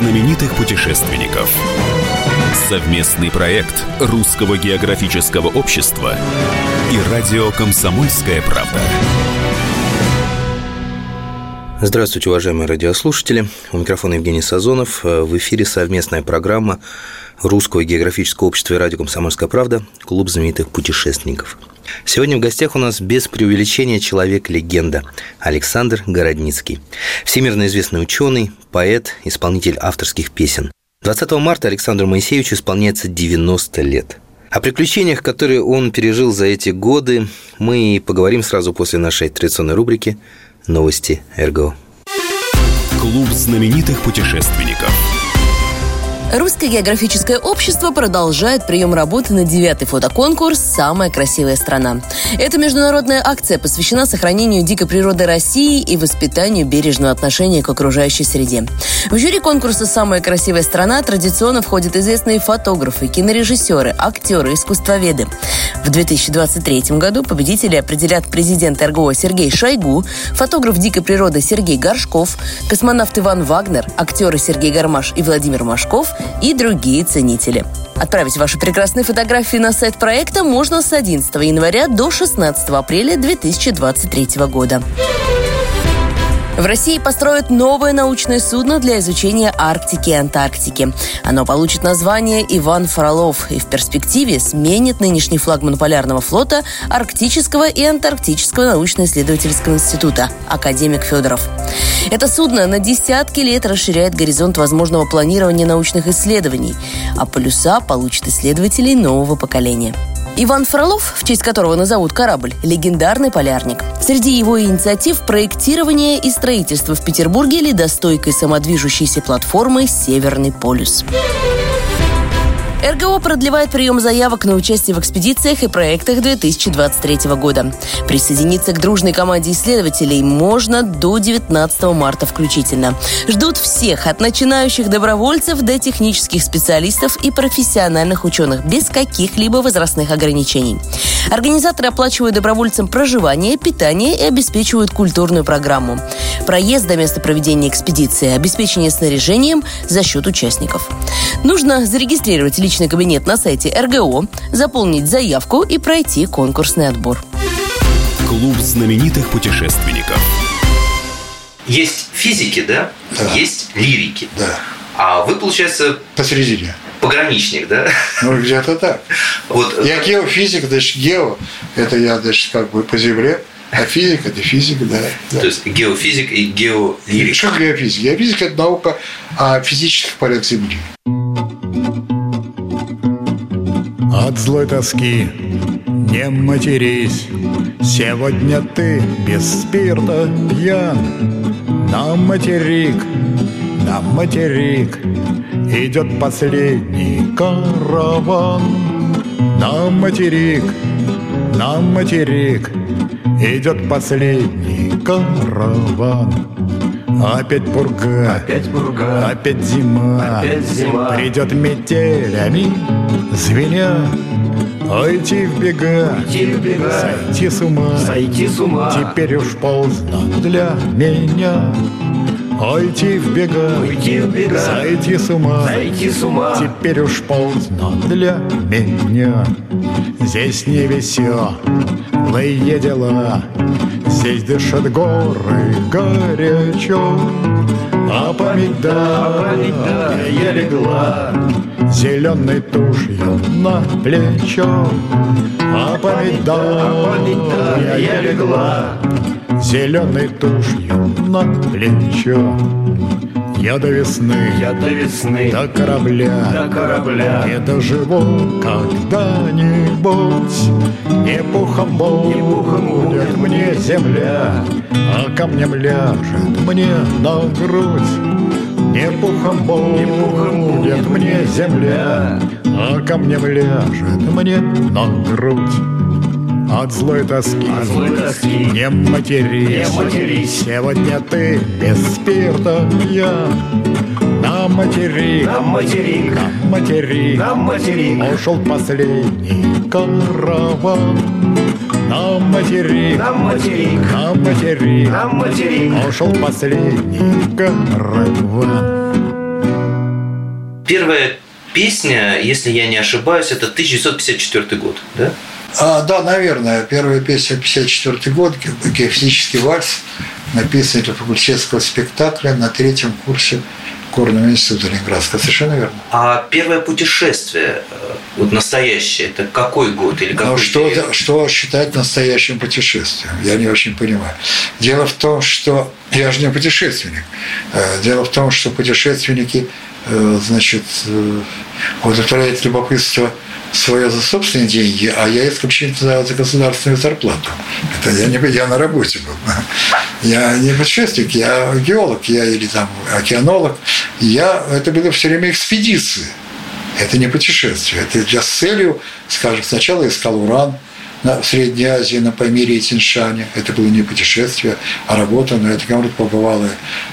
знаменитых 0.00 0.56
путешественников. 0.56 1.52
Совместный 2.70 3.30
проект 3.30 3.84
Русского 4.00 4.56
географического 4.56 5.48
общества 5.48 6.16
и 6.90 7.10
радио 7.10 7.50
«Комсомольская 7.50 8.40
правда». 8.40 8.80
Здравствуйте, 11.82 12.30
уважаемые 12.30 12.66
радиослушатели. 12.66 13.46
У 13.72 13.78
микрофона 13.78 14.14
Евгений 14.14 14.40
Сазонов. 14.40 15.04
В 15.04 15.36
эфире 15.36 15.66
совместная 15.66 16.22
программа 16.22 16.80
Русского 17.42 17.84
географического 17.84 18.48
общества 18.48 18.74
и 18.74 18.78
радио 18.78 18.96
«Комсомольская 18.96 19.50
правда» 19.50 19.82
«Клуб 20.06 20.30
знаменитых 20.30 20.70
путешественников». 20.70 21.58
Сегодня 22.04 22.36
в 22.36 22.40
гостях 22.40 22.76
у 22.76 22.78
нас 22.78 23.00
без 23.00 23.28
преувеличения 23.28 23.98
человек-легенда 23.98 25.02
Александр 25.38 26.02
Городницкий. 26.06 26.80
Всемирно 27.24 27.66
известный 27.66 28.02
ученый, 28.02 28.50
поэт, 28.70 29.14
исполнитель 29.24 29.76
авторских 29.80 30.30
песен. 30.30 30.72
20 31.02 31.30
марта 31.32 31.68
Александру 31.68 32.06
Моисеевичу 32.06 32.54
исполняется 32.54 33.08
90 33.08 33.82
лет. 33.82 34.18
О 34.50 34.60
приключениях, 34.60 35.22
которые 35.22 35.62
он 35.62 35.92
пережил 35.92 36.32
за 36.32 36.46
эти 36.46 36.70
годы, 36.70 37.28
мы 37.58 38.02
поговорим 38.04 38.42
сразу 38.42 38.72
после 38.74 38.98
нашей 38.98 39.28
традиционной 39.28 39.74
рубрики 39.74 40.18
«Новости 40.66 41.22
РГО». 41.36 41.74
Клуб 43.00 43.28
знаменитых 43.30 44.00
путешественников– 44.02 44.92
Русское 46.32 46.68
географическое 46.68 47.38
общество 47.38 47.90
продолжает 47.90 48.64
прием 48.64 48.94
работы 48.94 49.34
на 49.34 49.42
девятый 49.42 49.88
фотоконкурс 49.88 50.60
«Самая 50.60 51.10
красивая 51.10 51.56
страна». 51.56 52.00
Эта 52.38 52.56
международная 52.56 53.20
акция 53.24 53.58
посвящена 53.58 54.06
сохранению 54.06 54.62
дикой 54.62 54.86
природы 54.86 55.26
России 55.26 55.82
и 55.82 55.96
воспитанию 55.96 56.66
бережного 56.66 57.10
отношения 57.10 57.64
к 57.64 57.68
окружающей 57.68 58.22
среде. 58.22 58.64
В 59.10 59.18
жюри 59.18 59.40
конкурса 59.40 59.86
«Самая 59.86 60.20
красивая 60.20 60.62
страна» 60.62 61.02
традиционно 61.02 61.62
входят 61.62 61.96
известные 61.96 62.38
фотографы, 62.38 63.08
кинорежиссеры, 63.08 63.92
актеры, 63.98 64.54
искусствоведы. 64.54 65.26
В 65.84 65.90
2023 65.90 66.96
году 66.98 67.24
победители 67.24 67.74
определят 67.74 68.26
президент 68.26 68.80
РГО 68.80 69.14
Сергей 69.14 69.50
Шойгу, 69.50 70.04
фотограф 70.34 70.78
дикой 70.78 71.02
природы 71.02 71.40
Сергей 71.40 71.76
Горшков, 71.76 72.36
космонавт 72.68 73.18
Иван 73.18 73.42
Вагнер, 73.42 73.86
актеры 73.96 74.38
Сергей 74.38 74.70
Гармаш 74.70 75.12
и 75.16 75.22
Владимир 75.22 75.64
Машков 75.64 76.14
и 76.42 76.54
другие 76.54 77.04
ценители. 77.04 77.64
Отправить 77.96 78.36
ваши 78.38 78.58
прекрасные 78.58 79.04
фотографии 79.04 79.58
на 79.58 79.72
сайт 79.72 79.98
проекта 79.98 80.42
можно 80.42 80.80
с 80.80 80.92
11 80.92 81.34
января 81.36 81.86
до 81.86 82.10
16 82.10 82.68
апреля 82.70 83.16
2023 83.16 84.46
года. 84.46 84.82
В 86.58 86.66
России 86.66 86.98
построят 86.98 87.48
новое 87.48 87.92
научное 87.92 88.38
судно 88.38 88.80
для 88.80 88.98
изучения 88.98 89.52
Арктики 89.56 90.10
и 90.10 90.14
Антарктики. 90.14 90.92
Оно 91.24 91.46
получит 91.46 91.82
название 91.82 92.44
«Иван 92.48 92.86
Фролов» 92.86 93.50
и 93.50 93.58
в 93.58 93.66
перспективе 93.66 94.38
сменит 94.40 95.00
нынешний 95.00 95.38
флагман 95.38 95.78
полярного 95.78 96.20
флота 96.20 96.62
Арктического 96.90 97.68
и 97.68 97.82
Антарктического 97.82 98.64
научно-исследовательского 98.64 99.74
института 99.74 100.28
«Академик 100.48 101.02
Федоров». 101.02 101.48
Это 102.10 102.28
судно 102.28 102.66
на 102.66 102.78
десятки 102.78 103.40
лет 103.40 103.64
расширяет 103.64 104.14
горизонт 104.14 104.58
возможного 104.58 105.06
планирования 105.06 105.66
научных 105.66 106.08
исследований, 106.08 106.74
а 107.16 107.24
полюса 107.24 107.80
получат 107.80 108.28
исследователей 108.28 108.94
нового 108.94 109.36
поколения. 109.36 109.94
Иван 110.42 110.64
Фролов, 110.64 111.16
в 111.18 111.24
честь 111.24 111.42
которого 111.42 111.74
назовут 111.74 112.14
корабль, 112.14 112.54
легендарный 112.62 113.30
полярник. 113.30 113.84
Среди 114.00 114.38
его 114.38 114.58
инициатив 114.58 115.20
проектирование 115.26 116.18
и 116.18 116.30
строительство 116.30 116.94
в 116.94 117.04
Петербурге 117.04 117.60
ледостойкой 117.60 118.32
самодвижущейся 118.32 119.20
платформы 119.20 119.86
«Северный 119.86 120.50
полюс». 120.50 121.04
РГО 122.82 123.18
продлевает 123.18 123.70
прием 123.70 124.00
заявок 124.00 124.46
на 124.46 124.54
участие 124.54 124.96
в 124.96 125.00
экспедициях 125.00 125.62
и 125.62 125.68
проектах 125.68 126.22
2023 126.22 127.30
года. 127.34 127.74
Присоединиться 128.08 128.72
к 128.72 128.80
дружной 128.80 129.12
команде 129.12 129.52
исследователей 129.52 130.22
можно 130.22 130.82
до 130.82 131.18
19 131.18 131.82
марта 131.82 132.24
включительно. 132.24 132.94
Ждут 133.28 133.58
всех, 133.58 134.06
от 134.06 134.20
начинающих 134.20 134.88
добровольцев 134.88 135.60
до 135.60 135.78
технических 135.78 136.42
специалистов 136.42 137.18
и 137.22 137.30
профессиональных 137.30 138.24
ученых, 138.24 138.64
без 138.64 138.88
каких-либо 138.88 139.58
возрастных 139.58 140.10
ограничений. 140.10 140.78
Организаторы 141.30 141.88
оплачивают 141.88 142.34
добровольцам 142.34 142.88
проживание, 142.88 143.58
питание 143.58 144.16
и 144.16 144.22
обеспечивают 144.22 144.90
культурную 144.90 145.44
программу. 145.44 146.00
Проезд 146.46 146.86
до 146.86 146.96
места 146.96 147.20
проведения 147.20 147.68
экспедиции, 147.68 148.28
обеспечение 148.28 148.90
снаряжением 148.90 149.62
за 149.86 150.02
счет 150.02 150.26
участников. 150.26 150.88
Нужно 151.44 151.84
зарегистрировать 151.84 152.58
личный 152.58 152.69
кабинет 152.78 153.26
на 153.26 153.36
сайте 153.36 153.70
РГО, 153.70 154.26
заполнить 154.52 155.06
заявку 155.06 155.62
и 155.62 155.78
пройти 155.78 156.26
конкурсный 156.26 156.88
отбор. 156.88 157.22
Клуб 158.28 158.56
знаменитых 158.58 159.28
путешественников. 159.28 160.18
Есть 161.66 162.08
физики, 162.12 162.62
да? 162.62 162.92
Да. 163.18 163.32
Есть 163.34 163.70
лирики. 163.74 164.28
Да. 164.38 164.58
А 164.96 165.24
вы, 165.24 165.36
получается, 165.36 165.98
Посередине. 166.16 166.74
пограничник, 167.00 167.68
да? 167.68 167.88
Ну, 168.22 168.40
где-то 168.40 168.76
так. 168.76 169.02
Вот, 169.48 169.84
Я 169.84 170.02
геофизик, 170.04 170.64
значит, 170.64 170.96
гео, 170.96 171.38
это 171.76 171.96
я, 171.96 172.18
значит, 172.20 172.52
как 172.52 172.70
бы 172.70 172.82
по 172.82 172.98
земле, 172.98 173.40
а 173.70 173.84
физик– 173.84 174.20
это 174.26 174.40
физик, 174.40 174.78
да. 174.80 174.98
да. 175.30 175.40
то 175.40 175.46
есть 175.46 175.64
геофизик 175.64 176.32
и 176.32 176.46
геолирик. 176.46 177.34
Что 177.34 177.50
геофизика? 177.56 178.02
Геофизика– 178.02 178.44
это 178.46 178.58
наука 178.58 178.98
о 179.36 179.60
физических 179.60 180.14
полях 180.14 180.44
Земли. 180.44 180.76
От 184.30 184.38
злой 184.38 184.64
тоски 184.64 185.26
не 185.88 186.30
матерись. 186.30 187.26
Сегодня 187.82 188.62
ты 188.62 189.02
без 189.26 189.62
спирта 189.62 190.28
пьян. 190.48 190.98
На 191.90 192.14
материк, 192.14 192.94
на 193.84 194.00
материк 194.00 195.00
Идет 195.68 196.20
последний 196.20 197.34
караван. 197.34 198.62
На 199.58 199.90
материк, 199.90 200.62
на 201.56 201.80
материк 201.80 202.70
Идет 203.40 203.88
последний 203.88 204.92
караван 205.04 206.59
Опять 207.22 207.64
пурга, 207.64 208.36
Опять 208.36 208.70
пурга, 208.70 209.28
опять 209.28 209.62
зима, 209.62 210.40
Опять 210.40 210.64
зима. 210.66 211.10
Придет 211.12 211.52
метелями 211.52 212.72
звеня. 213.34 213.96
Уйти 214.88 215.46
в 215.46 215.60
бега, 215.60 216.14
Уйти 216.20 216.46
в 216.46 216.60
бега. 216.62 216.90
сойти 216.90 217.48
с 217.48 217.60
ума. 217.60 217.96
Сойти 217.98 218.48
с 218.48 218.58
ума. 218.58 218.90
Теперь 218.92 219.36
уж 219.36 219.54
поздно 219.56 220.18
для 220.42 220.74
меня. 220.94 221.72
Уйти 222.60 223.18
в 223.18 223.34
бега, 223.34 223.78
Уйти 223.80 224.20
в 224.20 224.34
бега. 224.34 224.58
сойти 224.58 225.16
с 225.16 225.30
ума. 225.30 225.66
Сойти 225.66 226.10
с 226.10 226.22
ума. 226.22 226.54
Теперь 226.58 227.00
уж 227.00 227.22
поздно 227.22 227.92
для 228.08 228.38
меня. 228.68 229.44
Здесь 230.20 230.66
не 230.66 230.86
веселые 230.86 232.78
дела 232.80 233.42
Здесь 234.20 234.42
дышат 234.42 234.92
горы 234.92 235.74
горячо 235.90 237.18
А 238.12 238.34
помидор 238.34 239.58
я 240.28 240.52
легла 240.52 241.32
Зеленой 241.90 242.60
тушью 242.60 243.40
на 243.48 243.82
плечо. 244.04 244.86
А 245.62 245.96
помидор 245.96 247.16
я 247.98 248.20
легла 248.20 248.88
Зеленой 249.62 250.28
тушью 250.28 251.14
на 251.26 251.40
плечо 251.70 252.58
Я 253.60 253.78
до 253.78 253.88
весны, 253.88 254.54
Я 254.58 254.72
до 254.72 254.88
весны, 254.88 255.52
до 255.52 255.68
корабля. 255.68 256.30
до 256.50 256.68
корабля. 256.74 257.44
не 257.46 257.58
доживу 257.58 258.58
когда-нибудь. 258.62 260.00
Не 261.26 261.42
пухом 261.52 261.90
Не 261.92 262.40
пухом 262.40 262.86
будет 262.88 263.36
мне 263.36 263.74
земля 263.74 264.64
А 264.94 265.30
камнем 265.36 265.74
ляжет 265.74 266.60
мне 266.66 266.94
на 267.20 267.40
грудь. 267.50 268.12
Не 268.94 269.10
пухом 269.20 269.58
пухом 269.58 269.66
будет 269.66 271.02
будет 271.04 271.06
мне 271.10 271.44
земля. 271.44 272.40
А 272.64 273.00
камнем 273.06 273.44
ляжет 273.44 274.32
мне 274.32 274.56
на 274.56 275.06
грудь 275.22 275.99
От 276.72 276.92
злой 276.92 277.24
тоски. 277.26 277.68
От 277.68 277.84
злой 277.84 278.16
тоски. 278.16 278.48
Не 278.72 278.88
матерись. 278.88 279.88
Не 279.88 279.96
матерись. 279.96 280.62
Сегодня 280.64 281.20
ты 281.20 281.58
без 281.80 282.14
спирта 282.14 282.88
я 283.10 283.48
На 284.40 284.68
материк. 284.68 285.46
На 285.46 285.60
материк, 285.60 286.32
на 286.32 286.68
материк. 286.68 287.38
На 287.38 287.54
материк, 287.56 288.22
Ушел 288.32 288.58
последний 288.60 289.90
караван. 289.90 291.18
На 292.08 292.38
материк. 292.38 293.18
На 293.18 293.32
материк, 293.32 294.12
На 294.12 294.34
материк. 294.34 295.10
На 295.10 295.26
материк. 295.26 296.08
Ушел 296.08 296.32
последний 296.34 297.56
караван. 297.56 299.00
Первая 300.86 301.32
песня, 301.74 302.40
если 302.40 302.70
я 302.70 302.86
не 302.86 302.96
ошибаюсь, 302.96 303.50
это 303.50 303.66
1954 303.66 304.80
год, 304.80 304.96
да? 305.16 305.32
А, 305.78 306.02
да, 306.02 306.22
наверное. 306.22 306.82
Первая 306.84 307.20
песня 307.20 307.56
54 307.56 308.34
год, 308.34 308.56
«Геофизический 308.84 309.60
вальс», 309.60 310.00
написанный 310.54 311.04
для 311.04 311.14
факультетского 311.14 311.78
спектакля 311.78 312.54
на 312.54 312.68
третьем 312.68 313.12
курсе 313.24 313.60
Горного 314.12 314.46
института 314.50 314.88
Ленинградского. 314.88 315.38
Совершенно 315.38 315.74
верно. 315.74 315.92
А 316.10 316.44
первое 316.50 316.80
путешествие, 316.80 317.84
э, 317.92 318.14
вот 318.38 318.50
настоящее, 318.50 319.28
это 319.28 319.44
какой 319.44 319.92
год 319.92 320.20
или 320.20 320.32
какой 320.32 320.50
Но 320.50 320.58
что, 320.58 320.88
период? 320.88 321.14
что 321.14 321.46
считать 321.46 321.94
настоящим 321.94 322.58
путешествием? 322.58 323.32
Я 323.44 323.54
не 323.54 323.68
очень 323.68 323.94
понимаю. 323.96 324.34
Дело 324.80 325.06
в 325.06 325.12
том, 325.12 325.40
что 325.40 325.94
я 326.10 326.32
же 326.32 326.40
не 326.40 326.50
путешественник. 326.50 327.22
Э, 327.72 328.00
Дело 328.02 328.24
в 328.24 328.30
том, 328.32 328.50
что 328.50 328.70
путешественники, 328.70 329.68
э, 330.06 330.38
значит, 330.44 330.82
удовлетворяют 332.02 332.64
любопытство 332.64 333.30
свое 333.72 334.10
за 334.10 334.20
собственные 334.20 334.68
деньги, 334.68 335.12
а 335.16 335.28
я 335.28 335.48
исключительно 335.48 336.24
за 336.24 336.34
государственную 336.34 336.96
зарплату. 336.96 337.50
Это 338.00 338.10
я, 338.10 338.26
не, 338.26 338.38
я 338.50 338.66
на 338.66 338.78
работе 338.78 339.20
был. 339.20 339.34
Я 340.22 340.56
не 340.58 340.72
путешественник, 340.72 341.30
я 341.32 341.74
геолог, 341.76 342.24
я 342.28 342.44
или 342.44 342.66
там 342.66 342.88
океанолог. 343.14 343.78
Я, 344.20 344.64
это 344.70 344.90
было 344.90 345.10
все 345.10 345.28
время 345.28 345.50
экспедиции. 345.50 346.26
Это 346.98 347.16
не 347.16 347.28
путешествие. 347.28 348.02
Это 348.02 348.18
я 348.28 348.42
с 348.42 348.48
целью, 348.48 349.00
скажем, 349.28 349.62
сначала 349.62 350.06
искал 350.06 350.42
уран, 350.42 350.76
на, 351.22 351.42
Средней 351.42 351.84
Азии, 351.84 352.16
на 352.16 352.32
Памире 352.32 352.76
и 352.76 352.80
Тиншане. 352.80 353.46
Это 353.54 353.72
было 353.72 353.86
не 353.86 354.02
путешествие, 354.02 354.76
а 355.06 355.16
работа. 355.16 355.56
Но 355.56 355.70
эта 355.70 355.86
команда 355.86 356.10
побывала 356.16 356.68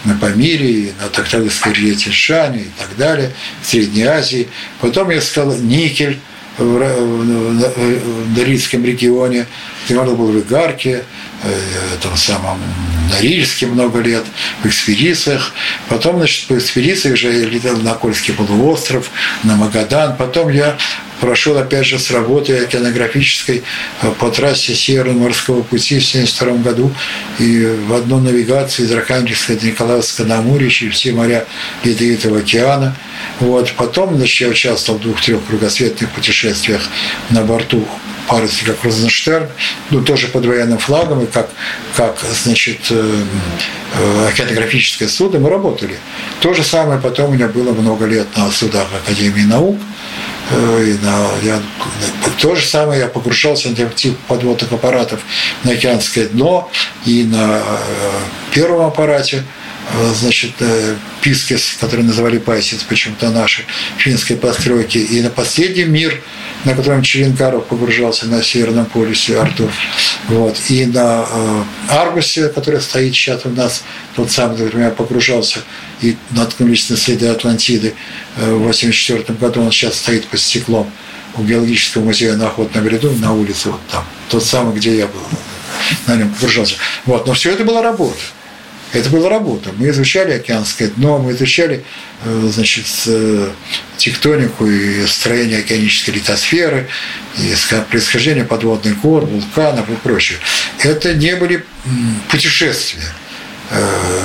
на 0.06 0.16
Памире, 0.16 0.94
на 1.02 1.10
Такталийской 1.10 1.74
реке 1.74 1.96
Тиншане 1.96 2.62
и 2.62 2.72
так 2.78 2.96
далее, 2.98 3.34
в 3.62 3.68
Средней 3.68 4.04
Азии. 4.04 4.48
Потом 4.80 5.10
я 5.10 5.20
искал 5.20 5.54
никель 5.56 6.20
в, 6.58 8.38
Норильском 8.38 8.84
регионе. 8.86 9.48
Команда 9.88 10.16
был 10.16 10.28
в 10.28 10.40
Игарке, 10.40 11.04
этом 11.94 12.18
самом 12.18 12.60
Норильске 13.10 13.68
много 13.68 14.00
лет, 14.00 14.26
в 14.62 14.68
экспедициях. 14.68 15.54
Потом, 15.88 16.18
значит, 16.18 16.48
по 16.48 16.58
экспедициях 16.58 17.18
же 17.18 17.32
я 17.32 17.46
летал 17.46 17.78
на 17.78 17.94
Кольский 17.94 18.34
полуостров, 18.34 19.10
на 19.44 19.56
Магадан. 19.56 20.18
Потом 20.18 20.50
я 20.50 20.78
прошел, 21.20 21.58
опять 21.58 21.86
же, 21.86 22.00
с 22.00 22.12
работы 22.12 22.58
океанографической 22.58 23.64
э, 24.02 24.12
по 24.20 24.30
трассе 24.30 24.76
Северного 24.76 25.24
морского 25.24 25.64
пути 25.64 26.00
в 26.00 26.08
1972 26.08 26.72
году 26.72 26.94
и 27.40 27.66
в 27.88 27.94
одну 27.94 28.20
навигацию 28.20 28.86
из 28.86 28.92
Архангельска 28.92 29.56
до 29.56 29.66
Николаевска 29.66 30.24
на 30.24 30.40
Амуре 30.40 30.70
через 30.70 30.96
все 30.96 31.14
моря 31.14 31.46
Ледовитого 31.84 32.40
океана. 32.40 32.96
Вот. 33.40 33.72
Потом 33.78 34.18
значит, 34.18 34.42
я 34.42 34.48
участвовал 34.50 35.00
в 35.00 35.02
двух-трех 35.02 35.46
кругосветных 35.46 36.10
путешествиях 36.12 36.82
на 37.30 37.44
борту 37.44 37.88
парусника 38.28 38.74
Крузенштерн, 38.74 39.48
ну, 39.90 40.04
тоже 40.04 40.28
под 40.28 40.46
военным 40.46 40.78
флагом, 40.78 41.24
и 41.24 41.28
как, 41.28 41.50
как 41.96 42.20
значит, 42.44 42.80
э, 42.90 43.24
э, 43.96 44.28
океанографическое 44.30 45.08
судно 45.08 45.40
мы 45.40 45.50
работали. 45.50 45.98
То 46.42 46.54
же 46.54 46.64
самое 46.64 47.00
потом 47.00 47.30
у 47.30 47.34
меня 47.34 47.48
было 47.48 47.72
много 47.72 48.06
лет 48.06 48.28
на 48.36 48.52
судах 48.52 48.88
Академии 49.04 49.44
наук, 49.44 49.78
Э, 50.50 50.84
и 50.86 51.06
на, 51.06 51.28
я, 51.44 51.62
то 52.40 52.56
же 52.56 52.66
самое 52.66 53.02
я 53.02 53.08
погружался 53.08 53.70
на 53.70 53.76
тип 53.76 54.18
подводных 54.28 54.72
аппаратов 54.72 55.20
на 55.64 55.72
океанское 55.72 56.28
дно 56.28 56.72
и 57.06 57.24
на 57.24 57.58
э, 57.58 57.62
первом 58.52 58.86
аппарате 58.86 59.44
э, 59.94 60.14
значит, 60.16 60.52
э, 60.60 60.96
Пискес, 61.22 61.76
который 61.80 62.06
называли 62.06 62.38
Пайсис, 62.38 62.84
почему-то 62.84 63.30
наши, 63.30 63.64
финской 63.98 64.38
постройки, 64.38 64.98
и 64.98 65.22
на 65.22 65.30
последний 65.30 65.84
мир, 65.84 66.22
на 66.68 66.74
котором 66.74 67.02
Черенкаров 67.02 67.66
погружался 67.68 68.28
на 68.28 68.44
Северном 68.44 68.86
полюсе, 68.88 69.40
Артур, 69.40 69.72
вот, 70.28 70.58
и 70.68 70.86
на 70.86 71.26
э, 71.30 71.64
Аргусе, 71.88 72.50
который 72.50 72.82
стоит 72.82 73.14
сейчас 73.14 73.46
у 73.46 73.50
нас, 73.50 73.84
тот 74.16 74.30
самый, 74.30 74.58
на 74.58 74.66
котором 74.66 74.84
я 74.84 74.90
погружался, 74.90 75.60
и 76.02 76.18
наткнулись 76.32 76.90
на 76.90 76.98
следы 76.98 77.30
Атлантиды 77.30 77.96
э, 78.36 78.52
в 78.52 78.68
1984 78.68 79.40
году, 79.40 79.62
он 79.62 79.72
сейчас 79.72 79.96
стоит 79.96 80.28
под 80.28 80.42
стеклом 80.42 80.92
у 81.38 81.44
геологического 81.44 82.04
музея 82.04 82.36
на 82.36 82.48
Охотном 82.48 82.86
ряду, 82.86 83.14
на 83.14 83.34
улице 83.34 83.70
вот 83.70 83.80
там, 83.90 84.04
тот 84.28 84.44
самый, 84.44 84.76
где 84.76 84.98
я 84.98 85.08
был, 85.08 85.22
на 86.06 86.18
нем 86.18 86.34
погружался. 86.34 86.76
Вот, 87.06 87.26
но 87.28 87.34
все 87.34 87.52
это 87.52 87.64
была 87.64 87.82
работа. 87.82 88.20
Это 88.94 89.10
была 89.10 89.30
работа. 89.30 89.72
Мы 89.78 89.90
изучали 89.90 90.32
океанское 90.34 90.90
дно, 90.90 91.20
мы 91.20 91.34
изучали 91.34 91.84
э, 92.24 92.50
значит, 92.52 92.86
э, 93.08 93.50
тектонику 93.98 94.66
и 94.66 95.06
строение 95.08 95.60
океанической 95.60 96.14
литосферы, 96.14 96.88
и 97.38 97.54
происхождение 97.92 98.46
подводных 98.46 99.00
гор, 99.02 99.26
вулканов 99.26 99.90
и 99.90 99.96
прочее. 99.96 100.40
Это 100.84 101.14
не 101.14 101.36
были 101.36 101.66
путешествия 102.30 103.14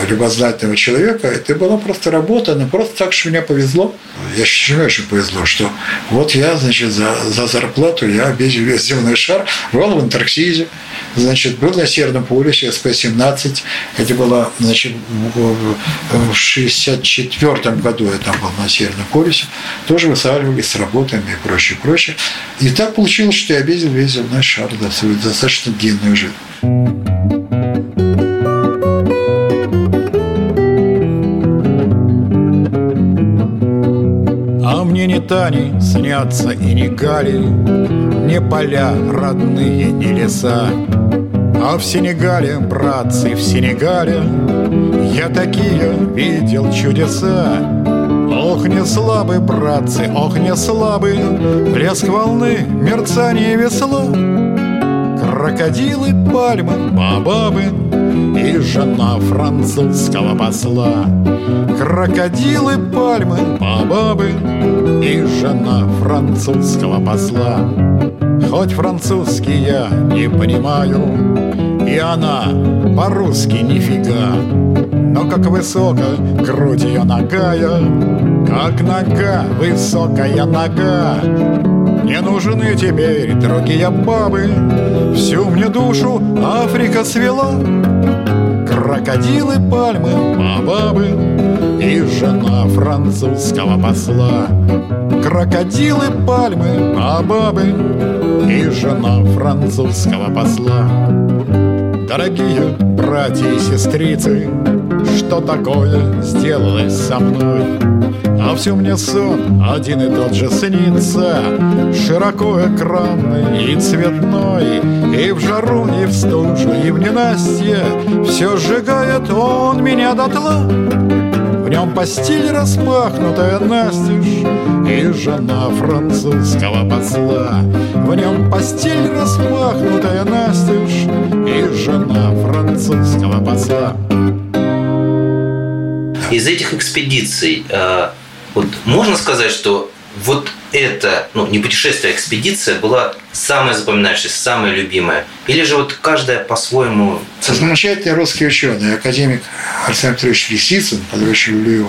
любознательного 0.08 0.76
человека, 0.76 1.26
это 1.28 1.54
была 1.54 1.76
просто 1.76 2.10
работа, 2.10 2.54
но 2.54 2.66
просто 2.66 2.96
так, 2.96 3.12
что 3.12 3.28
мне 3.30 3.42
повезло. 3.42 3.94
Я 4.36 4.44
считаю, 4.44 4.86
очень 4.86 5.04
повезло, 5.04 5.44
что 5.44 5.70
вот 6.10 6.34
я, 6.34 6.56
значит, 6.56 6.92
за, 6.92 7.14
за 7.30 7.46
зарплату 7.46 8.08
я 8.08 8.28
объездил 8.28 8.64
весь 8.64 8.82
земной 8.84 9.16
шар, 9.16 9.46
был 9.72 9.88
в 9.94 9.98
Антарктиде, 9.98 10.68
значит, 11.16 11.58
был 11.58 11.72
на 11.74 11.86
Северном 11.86 12.24
полюсе, 12.24 12.68
СП-17, 12.68 13.62
это 13.98 14.14
было, 14.14 14.50
значит, 14.58 14.92
в- 15.34 15.76
в 16.30 16.34
64 16.34 17.76
году 17.76 18.04
я 18.04 18.18
там 18.18 18.38
был 18.40 18.50
на 18.62 18.68
Северном 18.68 19.06
полюсе, 19.12 19.46
тоже 19.86 20.08
высаживались 20.08 20.66
с 20.68 20.76
работами 20.76 21.32
и 21.32 21.46
прочее, 21.48 21.78
прочее. 21.82 22.16
И 22.60 22.70
так 22.70 22.94
получилось, 22.94 23.34
что 23.34 23.54
я 23.54 23.60
объездил 23.60 23.90
весь 23.90 24.12
земной 24.12 24.42
шар, 24.42 24.70
свою 24.92 25.16
достаточно 25.16 25.72
длинную 25.72 26.16
жизнь. 26.16 27.41
Не 35.12 35.20
Тани 35.20 35.78
снятся 35.78 36.52
и 36.52 36.72
не 36.72 36.88
Гали, 36.88 37.36
Не 37.36 38.40
поля 38.40 38.92
родные, 39.12 39.92
не 39.92 40.06
леса. 40.06 40.68
А 41.62 41.76
в 41.76 41.84
Сенегале, 41.84 42.58
братцы, 42.58 43.34
в 43.34 43.40
Сенегале 43.40 44.22
Я 45.14 45.28
такие 45.28 45.92
видел 46.14 46.72
чудеса. 46.72 47.58
Ох, 48.34 48.66
не 48.66 48.84
слабы, 48.86 49.38
братцы, 49.38 50.10
ох, 50.14 50.38
не 50.38 50.56
слабы 50.56 51.14
Блеск 51.74 52.08
волны, 52.08 52.58
мерцание 52.66 53.56
весла 53.56 54.06
Крокодилы, 55.20 56.14
пальмы, 56.32 56.90
бабабы 56.90 57.64
И 58.40 58.56
жена 58.58 59.18
французского 59.18 60.34
посла 60.36 61.06
Крокодилы, 61.78 62.78
пальмы, 62.78 63.58
бабабы 63.58 64.30
И 65.02 65.24
жена 65.40 65.86
французского 66.00 67.04
посла. 67.04 67.58
Хоть 68.50 68.72
французский 68.72 69.56
я 69.64 69.88
не 69.88 70.28
понимаю 70.28 71.86
И 71.86 71.98
она 71.98 72.44
по-русски 72.96 73.56
нифига. 73.56 74.34
Но 74.92 75.28
как 75.28 75.46
высоко 75.46 76.16
грудь 76.40 76.84
ее 76.84 77.04
ногая 77.04 77.80
Как 78.46 78.80
нога, 78.82 79.44
высокая 79.58 80.44
нога. 80.44 81.18
Не 82.04 82.20
нужны 82.20 82.74
теперь 82.76 83.34
другие 83.34 83.90
бабы. 83.90 84.50
Всю 85.14 85.44
мне 85.46 85.68
душу 85.68 86.20
Африка 86.44 87.04
свела 87.04 87.52
Крокодилы, 89.04 89.54
пальмы, 89.68 90.36
бабабы 90.36 91.06
И 91.82 91.98
жена 92.02 92.68
французского 92.68 93.76
посла 93.76 94.46
Крокодилы, 95.24 96.04
пальмы, 96.24 96.94
бабабы 96.94 97.64
И 98.48 98.70
жена 98.70 99.24
французского 99.34 100.32
посла 100.32 100.86
Дорогие 102.08 102.76
братья 102.78 103.50
и 103.50 103.58
сестрицы 103.58 104.48
Что 105.18 105.40
такое 105.40 106.22
сделалось 106.22 106.96
со 106.96 107.18
мной? 107.18 107.64
А 108.44 108.56
все 108.56 108.74
мне 108.74 108.96
сон 108.96 109.62
один 109.62 110.00
и 110.02 110.14
тот 110.14 110.34
же 110.34 110.50
снится. 110.50 111.42
Широко 111.94 112.60
экранный 112.60 113.72
и 113.72 113.80
цветной 113.80 114.80
И 115.16 115.30
в 115.30 115.38
жару, 115.40 115.86
и 115.86 116.06
в 116.06 116.12
стужу, 116.12 116.72
и 116.84 116.90
в 116.90 116.98
ненастье. 116.98 117.78
Все 118.26 118.56
сжигает 118.56 119.30
он 119.30 119.82
меня 119.82 120.14
дотла. 120.14 120.66
В 120.66 121.68
нем 121.68 121.94
постель 121.94 122.50
распахнутая 122.50 123.60
настежь 123.60 124.44
И 124.88 125.12
жена 125.12 125.70
французского 125.70 126.88
посла. 126.88 127.60
В 127.94 128.14
нем 128.14 128.50
постель 128.50 129.08
распахнутая 129.12 130.24
настежь 130.24 131.08
И 131.46 131.74
жена 131.74 132.34
французского 132.44 133.44
посла. 133.44 133.96
Из 136.30 136.46
этих 136.46 136.72
экспедиций, 136.72 137.64
э, 137.68 138.08
Вот 138.54 138.66
можно 138.84 139.16
сказать, 139.16 139.50
что 139.50 139.90
вот 140.24 140.48
это, 140.72 141.28
ну, 141.34 141.46
не 141.46 141.58
путешествие, 141.58 142.12
а 142.12 142.16
экспедиция 142.16 142.78
была 142.78 143.14
самая 143.32 143.74
запоминающаяся, 143.74 144.36
самая 144.36 144.74
любимая? 144.74 145.24
Или 145.46 145.62
же 145.62 145.76
вот 145.76 145.94
каждая 145.94 146.44
по-своему... 146.44 147.20
Замечательный 147.40 148.14
русский 148.14 148.46
ученый, 148.46 148.94
академик 148.94 149.42
Александр 149.86 150.16
Петрович 150.16 150.50
Лисицын, 150.50 151.00
который 151.10 151.30
очень 151.30 151.54
люблю 151.54 151.80
и 151.80 151.84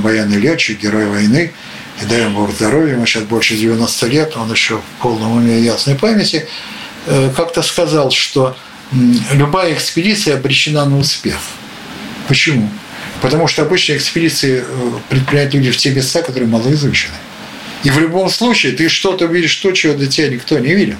военный 0.00 0.38
летчик, 0.38 0.80
герой 0.80 1.06
войны, 1.06 1.52
и 2.00 2.04
дай 2.04 2.22
ему 2.22 2.46
Бог 2.46 2.54
здоровья, 2.54 2.92
ему 2.92 3.06
сейчас 3.06 3.24
больше 3.24 3.56
90 3.56 4.06
лет, 4.06 4.36
он 4.36 4.50
еще 4.50 4.78
в 4.78 5.02
полном 5.02 5.36
уме 5.36 5.60
ясной 5.60 5.96
памяти, 5.96 6.46
э, 7.06 7.30
как-то 7.36 7.62
сказал, 7.62 8.10
что 8.10 8.56
любая 9.32 9.74
экспедиция 9.74 10.36
обречена 10.36 10.84
на 10.84 10.98
успех. 10.98 11.36
Почему? 12.28 12.70
Потому 13.22 13.46
что 13.46 13.62
обычно 13.62 13.94
экспедиции 13.94 14.64
э, 14.66 14.90
предпринимают 15.08 15.54
люди 15.54 15.70
в 15.70 15.76
те 15.76 15.90
места, 15.90 16.22
которые 16.22 16.48
малоизучены. 16.48 17.14
И 17.84 17.90
в 17.90 17.98
любом 17.98 18.28
случае 18.28 18.72
ты 18.72 18.88
что-то 18.88 19.26
видишь, 19.26 19.54
то, 19.56 19.70
чего 19.72 19.94
до 19.94 20.06
тебя 20.08 20.28
никто 20.28 20.58
не 20.58 20.74
видел. 20.74 20.96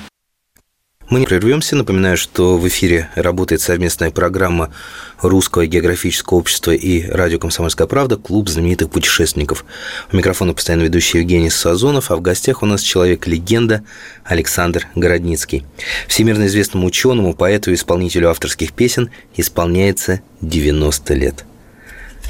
Мы 1.11 1.21
не 1.21 1.27
прервемся. 1.27 1.77
Напоминаю, 1.77 2.17
что 2.17 2.57
в 2.57 2.67
эфире 2.69 3.11
работает 3.17 3.61
совместная 3.61 4.11
программа 4.11 4.73
Русского 5.21 5.67
географического 5.67 6.39
общества 6.39 6.71
и 6.71 7.07
радио 7.07 7.39
«Комсомольская 7.39 7.87
правда» 7.87 8.17
«Клуб 8.17 8.49
знаменитых 8.49 8.89
путешественников». 8.89 9.65
У 10.13 10.17
микрофона 10.17 10.55
постоянно 10.55 10.85
ведущий 10.85 11.19
Евгений 11.19 11.51
Сазонов, 11.51 12.11
а 12.11 12.17
в 12.17 12.23
гостях 12.23 12.63
у 12.63 12.67
нас 12.67 12.83
человек-легенда 12.83 13.83
Александр 14.25 14.87
Городницкий. 14.95 15.67
Всемирно 16.09 16.47
известному 16.47 16.87
ученому, 16.87 17.35
поэту 17.35 17.73
и 17.73 17.75
исполнителю 17.75 18.31
авторских 18.31 18.73
песен 18.73 19.11
исполняется 19.37 20.23
90 20.41 21.15
лет. 21.15 21.45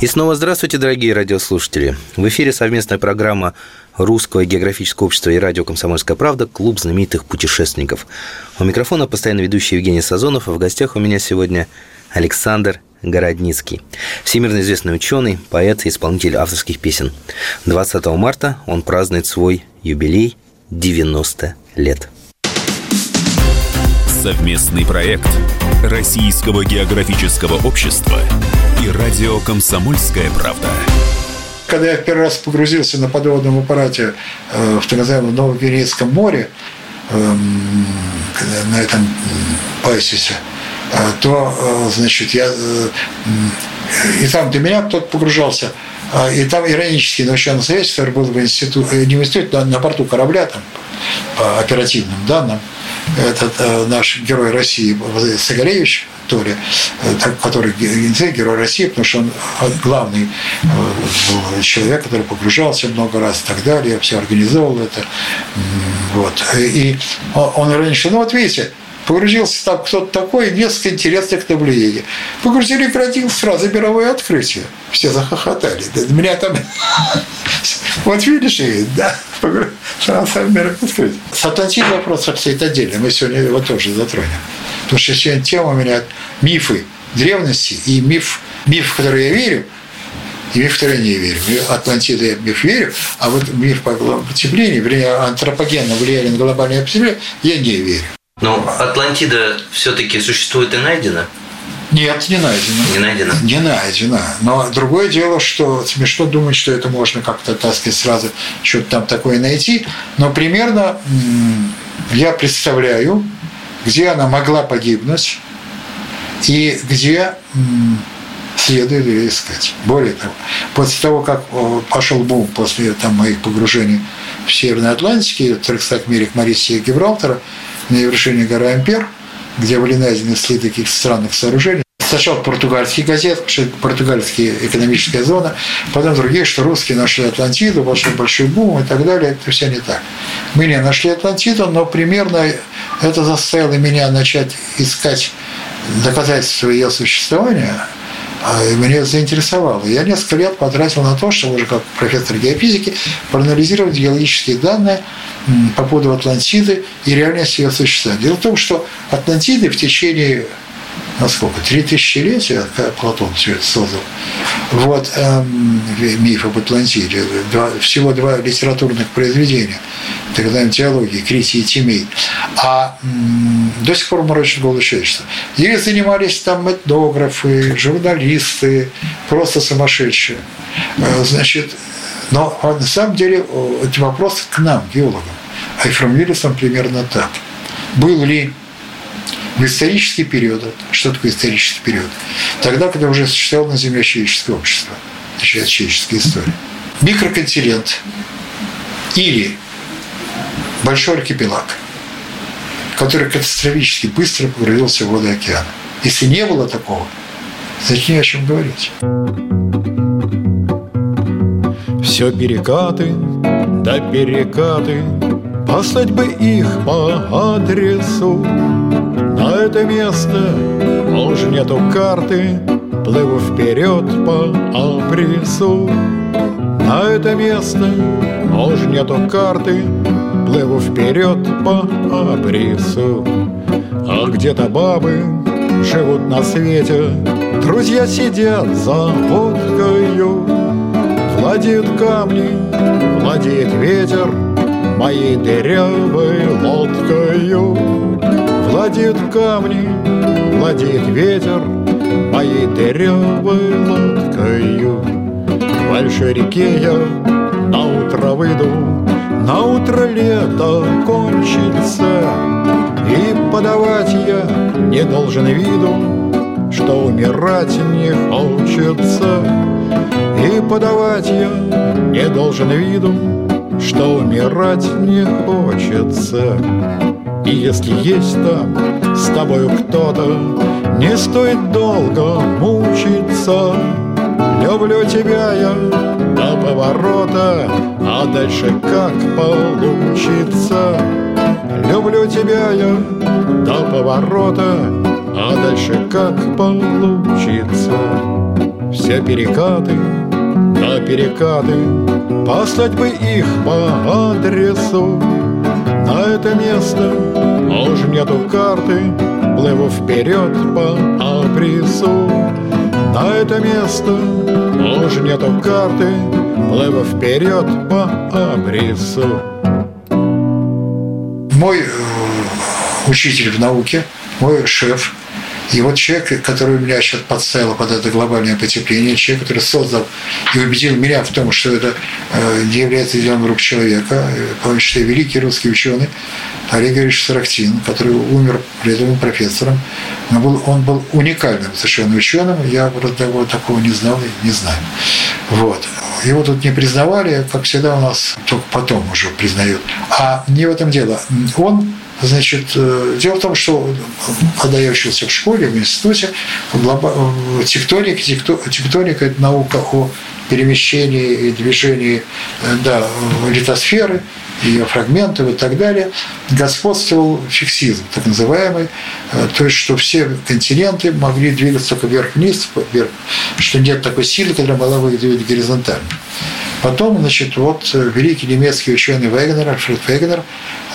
И 0.00 0.06
снова 0.06 0.36
здравствуйте, 0.36 0.78
дорогие 0.78 1.12
радиослушатели. 1.12 1.96
В 2.16 2.28
эфире 2.28 2.52
совместная 2.52 2.98
программа 2.98 3.54
Русского 3.96 4.44
географического 4.44 5.06
общества 5.06 5.30
и 5.30 5.38
радио 5.40 5.64
«Комсомольская 5.64 6.16
правда» 6.16 6.46
«Клуб 6.46 6.78
знаменитых 6.78 7.24
путешественников». 7.24 8.06
У 8.60 8.64
микрофона 8.64 9.08
постоянно 9.08 9.40
ведущий 9.40 9.74
Евгений 9.74 10.00
Сазонов, 10.00 10.46
а 10.46 10.52
в 10.52 10.58
гостях 10.58 10.94
у 10.94 11.00
меня 11.00 11.18
сегодня 11.18 11.66
Александр 12.10 12.80
Городницкий. 13.02 13.82
Всемирно 14.22 14.60
известный 14.60 14.94
ученый, 14.94 15.36
поэт 15.50 15.84
и 15.84 15.88
исполнитель 15.88 16.36
авторских 16.36 16.78
песен. 16.78 17.12
20 17.66 18.06
марта 18.06 18.58
он 18.68 18.82
празднует 18.82 19.26
свой 19.26 19.64
юбилей 19.82 20.36
90 20.70 21.56
лет. 21.74 22.08
Совместный 24.22 24.86
проект 24.86 25.28
Российского 25.82 26.64
географического 26.64 27.66
общества 27.66 28.20
и 28.82 28.88
радио 28.90 29.40
«Комсомольская 29.40 30.30
правда». 30.30 30.68
Когда 31.66 31.90
я 31.90 31.96
первый 31.96 32.24
раз 32.24 32.36
погрузился 32.36 32.98
на 32.98 33.08
подводном 33.08 33.58
аппарате 33.58 34.14
э, 34.52 34.80
в 34.82 34.86
так 34.86 34.98
называемом 34.98 35.34
Новогвинейском 35.34 36.10
море, 36.12 36.48
эм, 37.10 37.86
на 38.70 38.80
этом 38.80 39.06
Пайсисе, 39.82 40.34
э, 40.92 40.96
то, 41.20 41.54
э, 41.58 41.90
значит, 41.94 42.30
я... 42.30 42.48
И 44.20 44.26
там 44.28 44.50
для 44.50 44.60
меня 44.60 44.82
кто-то 44.82 45.06
погружался, 45.06 45.72
и 46.32 46.44
там 46.44 46.66
иронически 46.66 47.22
на 47.22 47.32
ученом 47.32 47.62
совете, 47.62 47.90
который 47.90 48.14
был 48.14 48.24
в 48.24 48.38
институте, 48.38 49.06
не 49.06 49.16
в 49.16 49.20
институте, 49.20 49.48
но 49.52 49.64
на 49.64 49.78
борту 49.78 50.04
корабля, 50.04 50.46
там, 50.46 50.62
по 51.36 51.58
оперативным 51.58 52.26
данным, 52.26 52.60
этот 53.16 53.88
наш 53.88 54.20
герой 54.20 54.50
России 54.50 54.96
Сагаревич, 55.38 56.06
Торе, 56.26 56.56
который 57.42 57.72
герой 57.72 58.56
России, 58.56 58.86
потому 58.86 59.04
что 59.04 59.18
он 59.18 59.30
главный 59.82 60.28
был 60.62 61.62
человек, 61.62 62.02
который 62.02 62.22
погружался 62.22 62.88
много 62.88 63.18
раз 63.18 63.40
и 63.42 63.48
так 63.48 63.62
далее, 63.64 63.98
все 64.00 64.18
организовал 64.18 64.78
это. 64.78 65.04
Вот. 66.14 66.42
И 66.56 66.98
он 67.34 67.72
раньше, 67.72 68.10
ну 68.10 68.18
вот 68.18 68.34
видите, 68.34 68.70
погрузился 69.06 69.64
там 69.64 69.82
кто-то 69.82 70.20
такой, 70.20 70.50
несколько 70.50 70.90
интересных 70.90 71.48
наблюдений. 71.48 72.04
Погрузили 72.42 72.88
градил 72.88 73.30
сразу 73.30 73.70
мировое 73.70 74.10
открытие. 74.10 74.64
Все 74.90 75.10
захохотали. 75.10 75.82
Меня 76.10 76.34
там... 76.36 76.58
Вот 78.04 78.26
видишь, 78.26 78.60
и, 78.60 78.86
да, 78.96 79.18
сразу 80.00 80.40
мировое 80.48 80.74
открытие. 80.74 81.20
С 81.32 81.44
Атлантидой 81.44 81.90
вопрос 81.90 82.28
обстоит 82.28 82.62
отдельно. 82.62 82.98
Мы 82.98 83.10
сегодня 83.10 83.40
его 83.40 83.60
тоже 83.60 83.92
затронем. 83.92 84.28
Потому 84.84 84.98
что 84.98 85.14
сегодня 85.14 85.42
тема 85.42 85.68
у 85.68 85.74
меня 85.74 86.02
мифы 86.40 86.84
древности 87.14 87.78
и 87.86 88.00
миф, 88.00 88.40
миф, 88.66 88.92
в 88.92 88.96
который 88.96 89.24
я 89.24 89.34
верю, 89.34 89.64
и 90.54 90.60
миф, 90.60 90.72
в 90.72 90.74
который 90.74 90.96
я 90.96 91.02
не 91.02 91.14
верю. 91.14 91.40
Атлантида 91.68 92.24
я 92.24 92.34
миф 92.36 92.64
верю, 92.64 92.94
а 93.18 93.28
вот 93.28 93.48
миф 93.52 93.82
по 93.82 93.92
потеплению, 93.92 94.82
вернее, 94.82 95.14
антропогенное 95.16 95.96
влияние 95.96 96.32
на 96.32 96.38
глобальное 96.38 96.82
потепление, 96.82 97.18
я 97.42 97.58
не 97.58 97.76
верю. 97.76 98.04
Но 98.40 98.64
Атлантида 98.78 99.58
все-таки 99.72 100.20
существует 100.20 100.72
и 100.72 100.78
найдена? 100.78 101.26
Нет, 101.90 102.28
не 102.28 102.36
найдено. 102.36 102.84
Не 102.92 102.98
найдено? 102.98 103.34
Не 103.42 103.60
найдено. 103.60 104.20
Но 104.42 104.68
другое 104.70 105.08
дело, 105.08 105.40
что 105.40 105.84
смешно 105.86 106.26
думать, 106.26 106.54
что 106.54 106.72
это 106.72 106.88
можно 106.88 107.22
как-то, 107.22 107.54
так 107.54 107.74
сказать, 107.74 107.98
сразу 107.98 108.28
что-то 108.62 108.90
там 108.90 109.06
такое 109.06 109.38
найти. 109.38 109.86
Но 110.18 110.30
примерно 110.30 110.98
я 112.12 112.32
представляю, 112.32 113.24
где 113.86 114.08
она 114.08 114.28
могла 114.28 114.62
погибнуть 114.62 115.38
и 116.46 116.78
где 116.90 117.34
следует 118.56 119.06
ее 119.06 119.28
искать. 119.28 119.72
Более 119.86 120.12
того, 120.12 120.32
после 120.74 121.00
того, 121.00 121.22
как 121.22 121.44
пошел 121.88 122.22
бум 122.22 122.46
после 122.48 122.92
там, 122.92 123.14
моих 123.14 123.40
погружений 123.40 124.00
в 124.46 124.52
Северной 124.52 124.92
Атлантике, 124.92 125.54
трехстах 125.54 126.06
милях 126.06 126.34
Марисии 126.34 126.76
и 126.76 126.80
Гибралтара, 126.80 127.40
на 127.88 127.96
вершине 127.96 128.44
горы 128.44 128.72
Ампер, 128.72 129.08
где 129.58 129.78
были 129.78 129.94
найдены 129.94 130.36
следы 130.36 130.68
каких-то 130.68 130.92
странных 130.92 131.34
сооружений, 131.34 131.82
Сначала 132.08 132.40
португальские 132.40 133.04
газеты, 133.04 133.42
что 133.46 133.62
это 133.62 133.76
португальская 133.82 134.54
экономическая 134.62 135.22
зона, 135.22 135.54
потом 135.92 136.14
другие, 136.14 136.46
что 136.46 136.62
русские 136.62 136.96
нашли 136.96 137.24
Атлантиду, 137.26 137.82
большой 137.82 138.14
большой 138.14 138.46
бум 138.46 138.80
и 138.80 138.82
так 138.82 139.04
далее. 139.04 139.32
Это 139.32 139.50
все 139.50 139.68
не 139.68 139.78
так. 139.80 140.00
Мы 140.54 140.68
не 140.68 140.80
нашли 140.80 141.10
Атлантиду, 141.10 141.66
но 141.66 141.84
примерно 141.84 142.50
это 143.02 143.24
заставило 143.24 143.74
меня 143.74 144.10
начать 144.10 144.56
искать 144.78 145.32
доказательства 146.02 146.70
ее 146.70 146.90
существования, 146.90 147.74
а, 148.42 148.62
меня 148.76 149.04
заинтересовало. 149.04 149.84
Я 149.84 150.04
несколько 150.04 150.36
лет 150.36 150.56
потратил 150.56 151.02
на 151.02 151.14
то, 151.14 151.30
чтобы 151.30 151.56
уже 151.56 151.66
как 151.66 151.82
профессор 151.98 152.38
геофизики 152.38 152.94
проанализировать 153.30 153.94
геологические 153.94 154.56
данные 154.56 155.02
по 155.76 155.84
поводу 155.84 156.12
Атлантиды 156.12 156.84
и 157.04 157.14
реальности 157.14 157.62
ее 157.62 157.70
существования. 157.70 158.22
Дело 158.22 158.36
в 158.36 158.40
том, 158.40 158.56
что 158.56 158.86
Атлантиды 159.10 159.68
в 159.68 159.76
течение 159.76 160.46
на 161.20 161.28
сколько, 161.28 161.60
три 161.60 161.82
тысячелетия 161.82 162.64
Платон 163.00 163.32
все 163.34 163.52
это 163.52 163.64
создал. 163.64 164.00
Вот 164.72 165.10
эм, 165.16 165.82
миф 165.98 166.44
об 166.44 166.56
Атлантиде, 166.58 167.24
два, 167.50 167.70
всего 167.80 168.12
два 168.12 168.36
литературных 168.36 169.08
произведения, 169.08 169.80
так 170.34 170.44
называемые 170.44 170.72
теологии, 170.72 171.20
Критии 171.20 171.58
и 171.58 171.64
Тимей. 171.64 172.06
А 172.56 172.98
м, 173.02 173.72
до 173.82 173.94
сих 173.94 174.08
пор 174.08 174.22
морочит 174.22 174.60
голову 174.60 174.80
человечества. 174.80 175.26
Ей 175.56 175.76
занимались 175.76 176.40
там 176.40 176.70
этнографы, 176.70 177.76
журналисты, 177.76 178.90
просто 179.28 179.60
сумасшедшие. 179.60 180.38
Э, 180.98 181.24
значит, 181.24 181.72
но 182.30 182.58
на 182.62 182.86
самом 182.86 183.16
деле 183.16 183.44
это 183.82 184.00
вопрос 184.00 184.46
к 184.50 184.58
нам, 184.60 184.84
геологам. 184.94 185.22
А 185.82 185.88
и 185.88 185.90
формулируется 185.90 186.48
он 186.48 186.54
примерно 186.54 187.04
так. 187.04 187.30
Был 187.96 188.24
ли 188.24 188.52
в 189.56 189.64
исторический 189.64 190.24
период, 190.24 190.62
что 190.90 191.12
такое 191.12 191.30
исторический 191.30 191.80
период? 191.80 192.10
Тогда, 192.62 192.88
когда 192.88 193.08
уже 193.08 193.26
существовало 193.26 193.72
на 193.72 193.76
Земле 193.76 194.02
человеческое 194.02 194.54
общество, 194.54 194.94
начинается 195.38 195.72
человеческая 195.72 196.18
история. 196.18 196.52
Микроконтинент 197.00 198.00
или 199.14 199.56
большой 200.82 201.18
архипелаг, 201.18 201.76
который 202.96 203.30
катастрофически 203.30 204.08
быстро 204.08 204.48
погрузился 204.48 205.04
в 205.04 205.10
воды 205.10 205.30
океана. 205.30 205.66
Если 206.02 206.26
не 206.26 206.44
было 206.46 206.68
такого, 206.68 207.06
значит, 207.86 208.08
не 208.08 208.18
о 208.18 208.22
чем 208.22 208.46
говорить. 208.46 208.90
Все 212.02 212.32
перекаты, 212.32 213.12
да 213.84 214.00
перекаты, 214.10 215.02
Послать 215.68 216.10
бы 216.10 216.24
их 216.24 216.66
по 216.86 217.56
адресу. 217.56 218.36
На 219.36 219.64
это 219.64 219.84
место 219.84 220.54
уж 221.14 221.42
нету 221.42 221.78
карты. 221.92 222.58
Плыву 223.04 223.38
вперед 223.38 224.04
по 224.26 224.50
абрису 224.74 225.88
На 226.80 227.10
это 227.10 227.34
место 227.34 227.84
уж 228.56 228.80
нету 228.86 229.16
карты. 229.30 229.82
Плыву 230.46 230.80
вперед 230.80 231.38
по 231.64 231.80
абрису 232.32 233.26
А 234.08 234.26
где-то 234.26 234.70
бабы 234.70 235.22
живут 235.84 236.28
на 236.28 236.42
свете. 236.42 237.10
Друзья 237.62 238.06
сидят 238.06 238.74
за 238.74 239.08
водкою. 239.08 240.46
Владеют 241.38 241.86
камни, 241.98 242.50
владеет 243.20 243.72
ветер 243.74 244.47
Моей 244.98 245.36
дырявой 245.36 246.44
лодкою. 246.60 247.78
Владеют 248.68 249.16
камни, 249.32 249.88
владеет 250.58 251.06
ветер 251.06 251.60
Моей 252.32 252.66
дырявой 252.66 253.78
лодкою. 253.86 255.00
В 255.46 255.90
большой 255.92 256.32
реке 256.32 256.80
я 256.80 256.94
на 257.68 257.86
утро 257.86 258.32
выйду 258.32 258.66
На 259.46 259.62
утро 259.62 260.04
лето 260.04 260.84
кончится. 261.06 262.24
И 263.08 263.52
подавать 263.52 264.12
я 264.12 264.42
не 264.80 265.04
должен 265.04 265.46
виду 265.46 266.72
Что 266.72 267.04
умирать 267.04 267.78
не 267.92 268.10
хочется. 268.32 269.44
И 270.44 270.60
подавать 270.68 271.28
я 271.28 271.48
не 272.10 272.28
должен 272.34 272.70
виду 272.70 273.37
Что 273.88 274.16
умирать 274.16 274.84
не 275.00 275.24
хочется. 275.46 276.58
И 277.46 277.50
если 277.50 277.94
есть 278.06 278.34
там 278.34 279.16
с 279.16 279.28
тобою 279.28 279.70
кто-то 279.70 280.26
Не 280.98 281.16
стоит 281.16 281.72
долго 281.72 282.38
мучиться. 282.60 283.72
Люблю 284.62 285.04
тебя 285.04 285.54
я 285.54 285.72
до 286.36 286.60
поворота 286.60 287.70
А 288.02 288.26
дальше 288.26 288.66
как 288.82 289.14
получится. 289.34 291.00
Люблю 291.90 292.26
тебя 292.26 292.70
я 292.72 292.94
до 293.64 293.90
поворота 293.90 294.76
А 295.34 295.56
дальше 295.64 295.98
как 296.10 296.36
получится. 296.58 297.96
Все 298.92 299.22
перекаты 299.22 299.92
на 300.88 301.00
перекаты 301.00 301.74
Послать 302.46 302.94
бы 302.94 303.08
их 303.08 303.46
по 303.64 304.30
адресу. 304.30 305.20
На 306.06 306.34
это 306.34 306.54
место 306.54 307.12
уж 307.12 308.04
нету 308.08 308.48
карты 308.50 309.12
Плыву 309.56 309.90
вперед 309.90 310.52
по 310.74 311.40
абрису 311.40 312.08
На 313.14 313.34
это 313.36 313.60
место 313.60 314.12
уж 315.04 315.16
нету 315.16 315.60
карты 315.62 316.08
Плыву 316.70 317.04
вперед 317.04 317.66
по 317.90 318.04
абрису 318.32 319.42
Мой 321.58 321.80
э, 321.80 323.10
учитель 323.10 323.50
в 323.50 323.58
науке, 323.58 324.04
мой 324.40 324.64
шеф, 324.66 325.12
и 325.72 325.82
вот 325.82 325.96
человек, 325.96 326.42
который 326.42 326.78
меня 326.78 327.00
сейчас 327.02 327.20
подставил 327.20 327.74
под 327.74 327.90
это 327.90 328.10
глобальное 328.10 328.56
потепление, 328.56 329.16
человек, 329.16 329.46
который 329.46 329.62
создал 329.62 330.06
и 330.54 330.58
убедил 330.60 330.96
меня 330.96 331.22
в 331.22 331.28
том, 331.28 331.52
что 331.52 331.74
это 331.74 331.94
э, 332.32 332.62
не 332.72 332.80
является 332.80 333.20
делом 333.20 333.46
рук 333.46 333.60
человека, 333.60 334.26
потому 334.62 334.80
что 334.80 335.00
великий 335.00 335.40
русский 335.40 335.70
ученый 335.70 336.08
Олег 336.70 336.88
Григорьевич 336.88 337.24
Сарахтин, 337.24 337.80
который 337.80 338.12
умер 338.12 338.60
рядовым 338.84 339.18
профессором, 339.18 339.78
он 340.30 340.40
был, 340.40 340.62
он 340.66 340.82
был 340.82 341.04
уникальным 341.12 341.74
совершенно 341.74 342.16
ученым, 342.16 342.66
я 342.68 342.88
просто 342.88 343.30
такого 343.50 343.78
не 343.80 343.90
знал 343.90 344.18
и 344.20 344.46
не 344.46 344.52
знаю. 344.52 344.78
Вот. 345.50 345.86
Его 346.24 346.42
тут 346.42 346.64
не 346.64 346.70
признавали, 346.70 347.46
как 347.50 347.62
всегда 347.62 347.96
у 347.96 348.00
нас 348.00 348.36
только 348.46 348.64
потом 348.72 349.10
уже 349.12 349.28
признают. 349.30 349.80
А 350.10 350.44
не 350.48 350.66
в 350.66 350.70
этом 350.70 350.90
дело. 350.90 351.20
Он 351.56 351.94
Значит, 352.20 352.72
э, 352.74 353.16
дело 353.20 353.36
в 353.36 353.40
том, 353.40 353.54
что 353.54 353.94
когда 354.60 354.78
я 354.78 354.90
учился 354.90 355.26
в 355.26 355.30
школе, 355.30 355.68
в 355.68 355.76
институте, 355.76 356.30
тектоника, 357.64 358.20
тектоника– 358.70 359.24
это 359.26 359.40
наука 359.40 359.78
о 359.92 360.10
перемещении 360.50 361.48
и 361.48 361.52
движении 361.52 362.22
э, 362.62 362.76
да, 362.84 363.06
литосферы, 363.48 364.22
ее 364.62 364.84
фрагментов 364.84 365.48
и 365.48 365.52
так 365.52 365.76
далее, 365.76 366.10
господствовал 366.50 367.40
фиксизм, 367.48 368.02
так 368.14 368.26
называемый, 368.26 368.88
э, 369.32 369.48
то 369.56 369.64
есть, 369.64 369.76
что 369.76 369.96
все 369.96 370.28
континенты 370.46 371.12
могли 371.12 371.50
двигаться 371.50 371.90
только 371.90 372.06
вверх-вниз, 372.06 372.68
вверх, 372.92 373.08
что 373.58 373.78
нет 373.78 374.02
такой 374.02 374.24
силы, 374.24 374.50
которая 374.50 374.76
могла 374.76 374.98
бы 374.98 375.16
двигать 375.16 375.46
горизонтально. 375.46 376.08
Потом, 376.82 377.18
значит, 377.18 377.56
вот 377.56 377.90
великий 377.92 378.46
немецкий 378.46 378.92
ученый 378.92 379.28
Вегнер, 379.28 379.68
Альфред 379.68 380.00
Вегнер, 380.06 380.42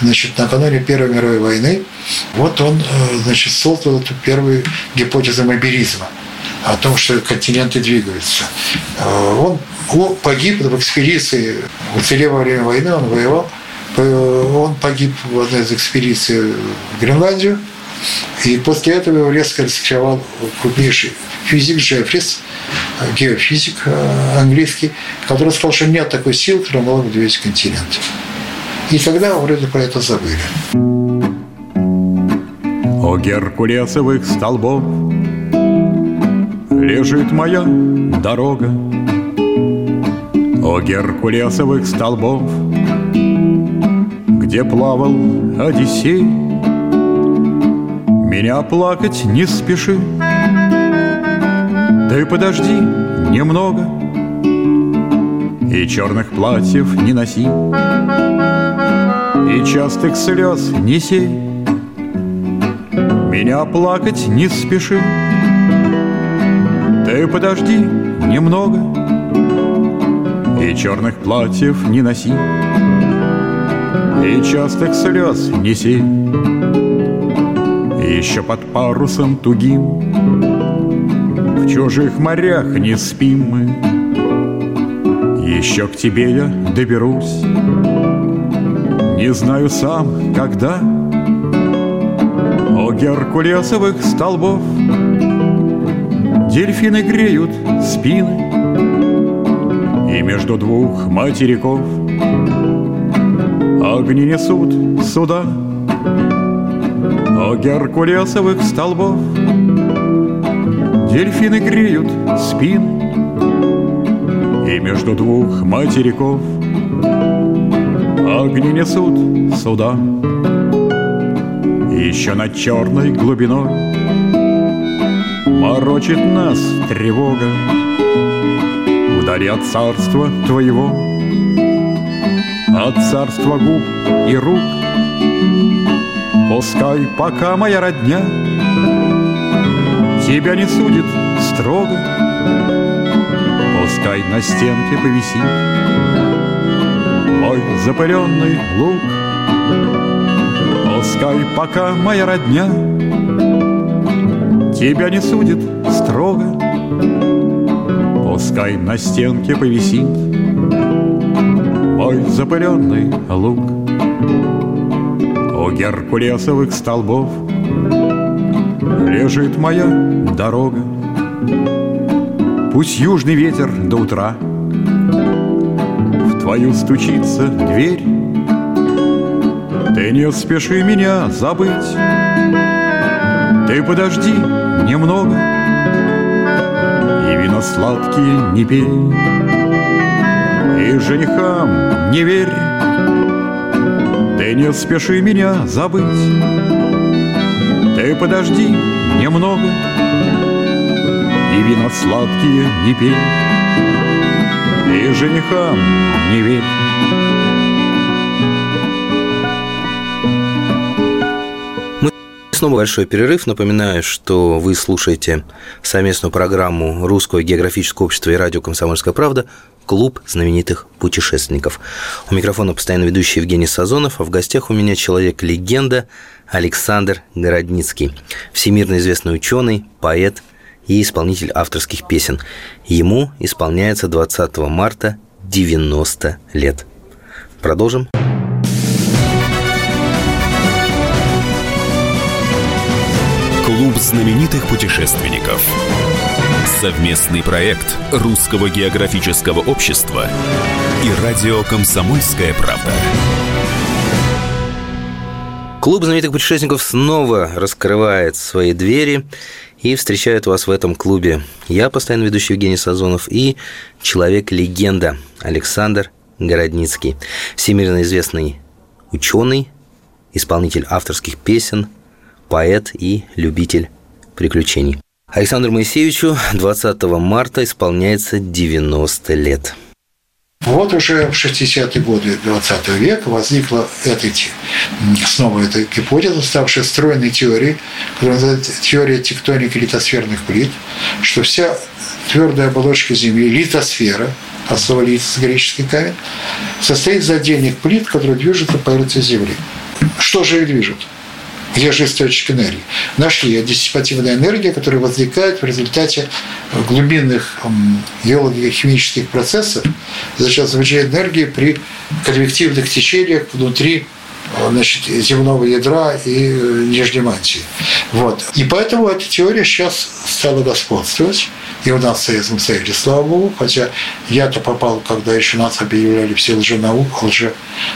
значит, 0.01 0.37
накануне 0.37 0.79
Первой 0.79 1.09
мировой 1.09 1.39
войны, 1.39 1.83
вот 2.35 2.59
он, 2.61 2.79
э, 2.79 3.17
значит, 3.23 3.53
создал 3.53 3.99
эту 3.99 4.13
первую 4.23 4.63
гипотезу 4.95 5.43
мобилизма 5.43 6.07
о 6.65 6.77
том, 6.77 6.97
что 6.97 7.19
континенты 7.19 7.79
двигаются. 7.79 8.45
Э, 8.99 9.57
он 9.89 10.15
погиб 10.21 10.61
в 10.61 10.77
экспедиции, 10.77 11.57
уцелев 11.95 12.31
во 12.31 12.39
время 12.39 12.63
войны, 12.63 12.93
он 12.93 13.07
воевал, 13.09 13.49
он 13.97 14.75
погиб 14.75 15.13
в 15.29 15.39
одной 15.39 15.61
из 15.61 15.71
экспедиций 15.71 16.41
в 16.41 17.01
Гренландию, 17.01 17.59
и 18.43 18.57
после 18.57 18.93
этого 18.93 19.19
его 19.19 19.31
резко 19.31 19.63
раскрывал 19.63 20.21
крупнейший 20.61 21.11
физик 21.45 21.77
Джеффрис, 21.77 22.39
геофизик 23.17 23.75
э, 23.85 24.39
английский, 24.39 24.91
который 25.27 25.51
сказал, 25.51 25.71
что 25.71 25.87
нет 25.87 26.09
такой 26.09 26.33
силы, 26.33 26.59
которая 26.59 26.83
могла 26.83 27.01
бы 27.03 27.09
двигать 27.09 27.37
континент. 27.37 27.99
И 28.91 28.99
тогда 28.99 29.35
вроде 29.35 29.67
про 29.67 29.83
это 29.83 30.01
забыли. 30.01 30.37
О 33.03 33.17
геркулесовых 33.17 34.25
столбов 34.25 34.83
Лежит 36.83 37.31
моя 37.31 37.63
дорога. 38.21 38.69
О 40.61 40.81
геркулесовых 40.81 41.87
столбов 41.87 42.41
Где 43.13 44.65
плавал 44.65 45.15
Одиссей. 45.61 46.21
Меня 48.21 48.61
плакать 48.63 49.23
не 49.23 49.47
спеши 49.47 49.97
Ты 52.09 52.25
подожди 52.25 52.73
немного. 53.31 53.87
И 55.73 55.87
черных 55.87 56.31
платьев 56.31 57.01
не 57.01 57.13
носи 57.13 57.47
И 59.49 59.65
частых 59.65 60.17
слез 60.17 60.69
не 60.81 60.99
сей. 60.99 61.29
Меня 63.31 63.63
плакать 63.63 64.27
не 64.27 64.49
спеши 64.49 65.01
Ты 67.13 67.27
подожди 67.27 67.77
немного. 67.77 68.79
И 70.59 70.75
черных 70.75 71.17
платьев 71.17 71.87
не 71.87 72.01
носи. 72.01 72.33
И 74.25 74.41
частых 74.43 74.95
слез 74.95 75.49
не 75.49 75.75
сей 75.75 76.01
Еще 78.17 78.41
под 78.41 78.65
парусом 78.73 79.35
тугим. 79.35 79.99
В 81.59 81.67
чужих 81.71 82.17
морях 82.17 82.65
не 82.79 82.97
спим 82.97 83.47
мы. 83.47 83.61
Еще 85.45 85.87
к 85.87 85.95
тебе 85.95 86.31
я 86.31 86.47
доберусь. 86.75 87.43
Не 89.19 89.31
знаю 89.35 89.69
сам, 89.69 90.33
когда. 90.33 90.79
О 92.75 92.91
геркулесовых 92.91 94.01
столбов 94.01 94.63
Дельфины 96.53 97.01
греют 97.01 97.49
спины. 97.81 98.51
И 100.15 100.21
между 100.21 100.55
двух 100.55 101.07
материков 101.07 101.79
Огни 103.81 104.25
несут 104.25 105.03
суда. 105.03 105.41
О 107.39 107.55
геркулесовых 107.55 108.61
столбов. 108.61 109.17
Дельфины 111.11 111.57
греют 111.57 112.11
спины. 112.39 113.01
И 114.71 114.79
между 114.79 115.15
двух 115.15 115.63
материков 115.63 116.39
Огни 118.39 118.71
несут 118.73 119.57
суда. 119.57 119.97
Еще 121.91 122.35
над 122.35 122.55
черной 122.55 123.11
глубиной 123.11 123.92
Морочит 125.63 126.17
нас 126.17 126.59
тревога. 126.89 127.47
Вдали 129.21 129.47
от 129.47 129.63
царства 129.63 130.29
твоего 130.45 130.91
От 132.67 132.95
царства 133.09 133.57
губ 133.57 133.81
и 134.27 134.35
рук. 134.35 134.59
Пускай 136.49 137.07
пока 137.17 137.55
моя 137.55 137.79
родня 137.79 138.19
Тебя 140.27 140.57
не 140.57 140.67
судит 140.67 141.05
строго. 141.39 141.97
Пускай 143.81 144.21
на 144.29 144.41
стенке 144.41 144.97
повисит 145.01 145.45
Мой 147.39 147.61
запыленный 147.85 148.59
лук. 148.77 148.99
Пускай 150.93 151.37
пока 151.55 151.93
моя 151.95 152.25
родня 152.25 152.67
Тебя 154.83 155.09
не 155.09 155.21
судит 155.21 155.52
Пускай 158.53 158.77
на 158.77 158.99
стенке 158.99 159.55
повисит 159.55 160.07
Мой 161.97 162.21
запыленный 162.29 163.11
лук. 163.27 163.57
У 165.57 165.71
геркулесовых 165.71 166.71
столбов 166.71 167.31
Лежит 169.09 169.57
моя 169.57 169.87
дорога. 170.37 170.83
Пусть 172.71 172.99
южный 172.99 173.33
ветер 173.33 173.71
до 173.71 173.97
утра 173.97 174.37
В 174.39 176.39
твою 176.39 176.73
стучится 176.73 177.47
дверь. 177.47 178.03
Ты 179.95 180.11
не 180.11 180.31
спеши 180.31 180.83
меня 180.83 181.27
забыть. 181.29 181.97
Ты 183.67 183.81
подожди 183.81 184.33
немного 184.87 185.52
сладкие 187.63 188.51
не 188.53 188.65
пей. 188.65 188.83
И 190.83 190.99
женихам 190.99 192.11
не 192.11 192.23
верь. 192.23 192.53
Ты 194.37 194.53
не 194.53 194.71
спеши 194.73 195.21
меня 195.21 195.65
забыть. 195.65 196.03
Ты 197.95 198.15
подожди 198.15 198.67
немного. 198.67 199.69
И 201.53 201.61
вина 201.63 201.89
сладкие 201.89 202.67
не 202.85 202.93
пей, 202.95 203.15
И 204.93 205.13
женихам 205.13 205.77
не 206.31 206.41
верь. 206.41 207.32
Снова 212.53 212.75
большой 212.75 213.07
перерыв. 213.07 213.47
Напоминаю, 213.47 214.03
что 214.03 214.59
вы 214.59 214.75
слушаете 214.75 215.43
совместную 215.81 216.31
программу 216.31 217.07
Русского 217.07 217.41
географического 217.41 218.05
общества 218.05 218.29
и 218.29 218.35
радио 218.35 218.61
«Комсомольская 218.61 219.11
правда» 219.11 219.47
«Клуб 219.87 220.21
знаменитых 220.27 220.85
путешественников». 220.99 221.79
У 222.29 222.35
микрофона 222.35 222.75
постоянно 222.75 223.05
ведущий 223.05 223.39
Евгений 223.39 223.65
Сазонов, 223.65 224.21
а 224.21 224.23
в 224.23 224.29
гостях 224.29 224.69
у 224.69 224.73
меня 224.73 224.95
человек-легенда 224.95 226.07
Александр 226.47 227.23
Городницкий, 227.33 228.15
всемирно 228.53 228.99
известный 228.99 229.33
ученый, 229.33 229.85
поэт, 229.99 230.43
и 230.85 231.01
исполнитель 231.01 231.51
авторских 231.55 232.07
песен. 232.07 232.39
Ему 232.85 233.31
исполняется 233.39 234.07
20 234.07 234.57
марта 234.57 235.17
90 235.43 236.37
лет. 236.53 236.85
Продолжим. 237.61 238.07
Клуб 238.13 238.32
знаменитых 244.03 244.67
путешественников. 244.67 245.65
Совместный 246.81 247.41
проект 247.41 247.97
Русского 248.11 248.69
географического 248.69 249.61
общества 249.61 250.27
и 251.05 251.23
радио 251.23 251.63
«Комсомольская 251.63 252.53
правда». 252.53 252.91
Клуб 255.79 256.03
знаменитых 256.03 256.33
путешественников 256.33 256.83
снова 256.83 257.49
раскрывает 257.55 258.35
свои 258.35 258.73
двери 258.73 259.25
и 259.81 259.95
встречают 259.95 260.47
вас 260.47 260.67
в 260.67 260.71
этом 260.71 260.95
клубе 260.95 261.41
я, 261.69 261.89
постоянно 261.89 262.25
ведущий 262.25 262.53
Евгений 262.53 262.77
Сазонов, 262.77 263.31
и 263.31 263.55
человек-легенда 264.01 265.17
Александр 265.39 266.11
Городницкий, 266.39 267.15
всемирно 267.55 268.01
известный 268.01 268.59
ученый, 269.11 269.69
исполнитель 270.33 270.85
авторских 270.89 271.37
песен, 271.37 271.87
поэт 272.49 272.91
и 272.93 273.23
любитель 273.35 273.89
приключений. 274.35 274.97
Александру 275.27 275.71
Моисеевичу 275.71 276.37
20 276.53 277.03
марта 277.03 277.63
исполняется 277.63 278.39
90 278.39 279.33
лет. 279.33 279.75
Вот 280.65 280.93
уже 280.93 281.27
в 281.27 281.31
60-е 281.31 282.01
годы 282.01 282.37
20 282.43 282.87
века 282.89 283.27
возникла 283.27 283.85
эта, 284.05 284.27
снова 285.25 285.61
эта 285.61 285.83
гипотеза, 285.83 286.41
ставшая 286.41 286.85
стройной 286.85 287.31
теорией, 287.31 287.77
которая 288.13 288.35
называется 288.35 288.71
теория 288.81 289.17
тектоники 289.17 289.77
литосферных 289.77 290.41
плит, 290.43 290.69
что 291.21 291.43
вся 291.43 291.77
твердая 292.31 292.69
оболочка 292.69 293.13
Земли, 293.13 293.49
литосфера, 293.49 294.31
от 294.69 294.79
слова 294.79 295.01
литос, 295.01 295.37
греческий 295.39 295.83
камень, 295.83 296.15
состоит 296.79 297.23
из 297.23 297.29
отдельных 297.29 297.77
плит, 297.77 298.07
которые 298.07 298.37
движутся 298.37 298.73
по 298.73 298.79
поверхности 298.79 299.19
Земли. 299.19 299.53
Что 300.17 300.45
же 300.45 300.61
их 300.61 300.67
движет? 300.67 300.97
Где 301.75 301.91
же 301.91 302.05
источник 302.05 302.51
энергии? 302.51 302.83
Нашли 303.17 303.61
диссипативная 303.63 304.35
энергия, 304.35 304.71
которая 304.71 305.01
возникает 305.01 305.61
в 305.61 305.65
результате 305.65 306.29
глубинных 306.87 307.59
геолого-химических 308.23 309.27
процессов 309.29 309.83
за 310.37 310.49
счет 310.49 310.69
энергии 311.05 311.45
при 311.45 311.79
конвективных 312.25 312.89
течениях 312.89 313.47
внутри 313.53 314.05
значит, 314.69 315.05
земного 315.05 315.65
ядра 315.65 316.15
и 316.25 316.51
э, 316.51 316.85
нижней 316.87 317.21
мантии. 317.21 317.61
Вот. 318.11 318.43
И 318.55 318.63
поэтому 318.63 319.07
эта 319.07 319.27
теория 319.27 319.63
сейчас 319.63 320.07
стала 320.25 320.61
господствовать. 320.61 321.49
И 321.85 321.91
у 321.91 321.97
нас 321.97 322.19
в 322.19 322.23
Советском 322.23 322.59
Союзе, 322.59 322.93
слава 322.93 323.23
Богу, 323.23 323.53
хотя 323.59 323.89
я-то 324.29 324.61
попал, 324.61 325.01
когда 325.05 325.33
еще 325.33 325.57
нас 325.57 325.81
объявляли 325.81 326.33
все 326.33 326.55
лженаук, 326.55 327.23
лже, 327.23 327.53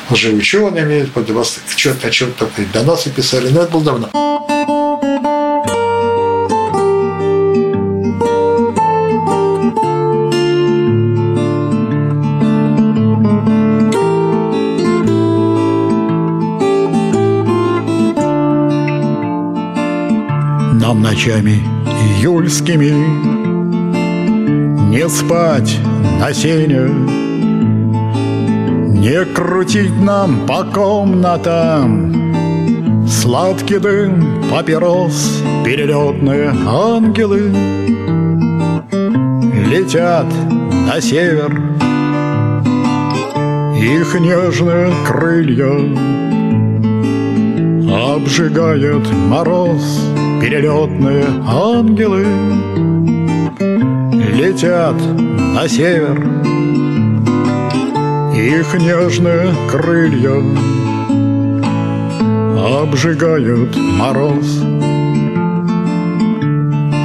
лжеучеными, 0.09 1.05
под 1.05 1.29
вас 1.29 1.59
что-то, 1.75 2.11
что-то 2.11 2.49
доносы 2.73 3.09
писали, 3.09 3.49
но 3.49 3.61
это 3.61 3.71
было 3.71 3.83
давно. 3.83 4.76
Ночами 21.09 21.63
июльскими. 22.19 22.91
Не 24.89 25.07
спать 25.07 25.77
на 26.19 26.33
сене 26.33 26.89
Не 28.99 29.23
крутить 29.25 29.97
нам 30.01 30.45
по 30.45 30.65
комнатам. 30.65 32.35
Сладкий 33.07 33.79
дым 33.79 34.43
папирос 34.51 35.41
Перелетные 35.63 36.53
ангелы 36.67 37.53
Летят 39.71 40.27
на 40.87 40.99
север. 40.99 41.51
Их 43.79 44.19
нежные 44.19 44.91
крылья 45.05 45.71
Обжигает 48.13 49.07
мороз 49.29 50.06
перелетные 50.41 51.25
ангелы 51.47 52.25
Летят 54.37 54.95
на 55.55 55.67
север. 55.67 56.17
Их 58.35 58.79
нежные 58.79 59.53
крылья 59.69 60.43
Обжигают 62.81 63.75
мороз. 63.75 64.61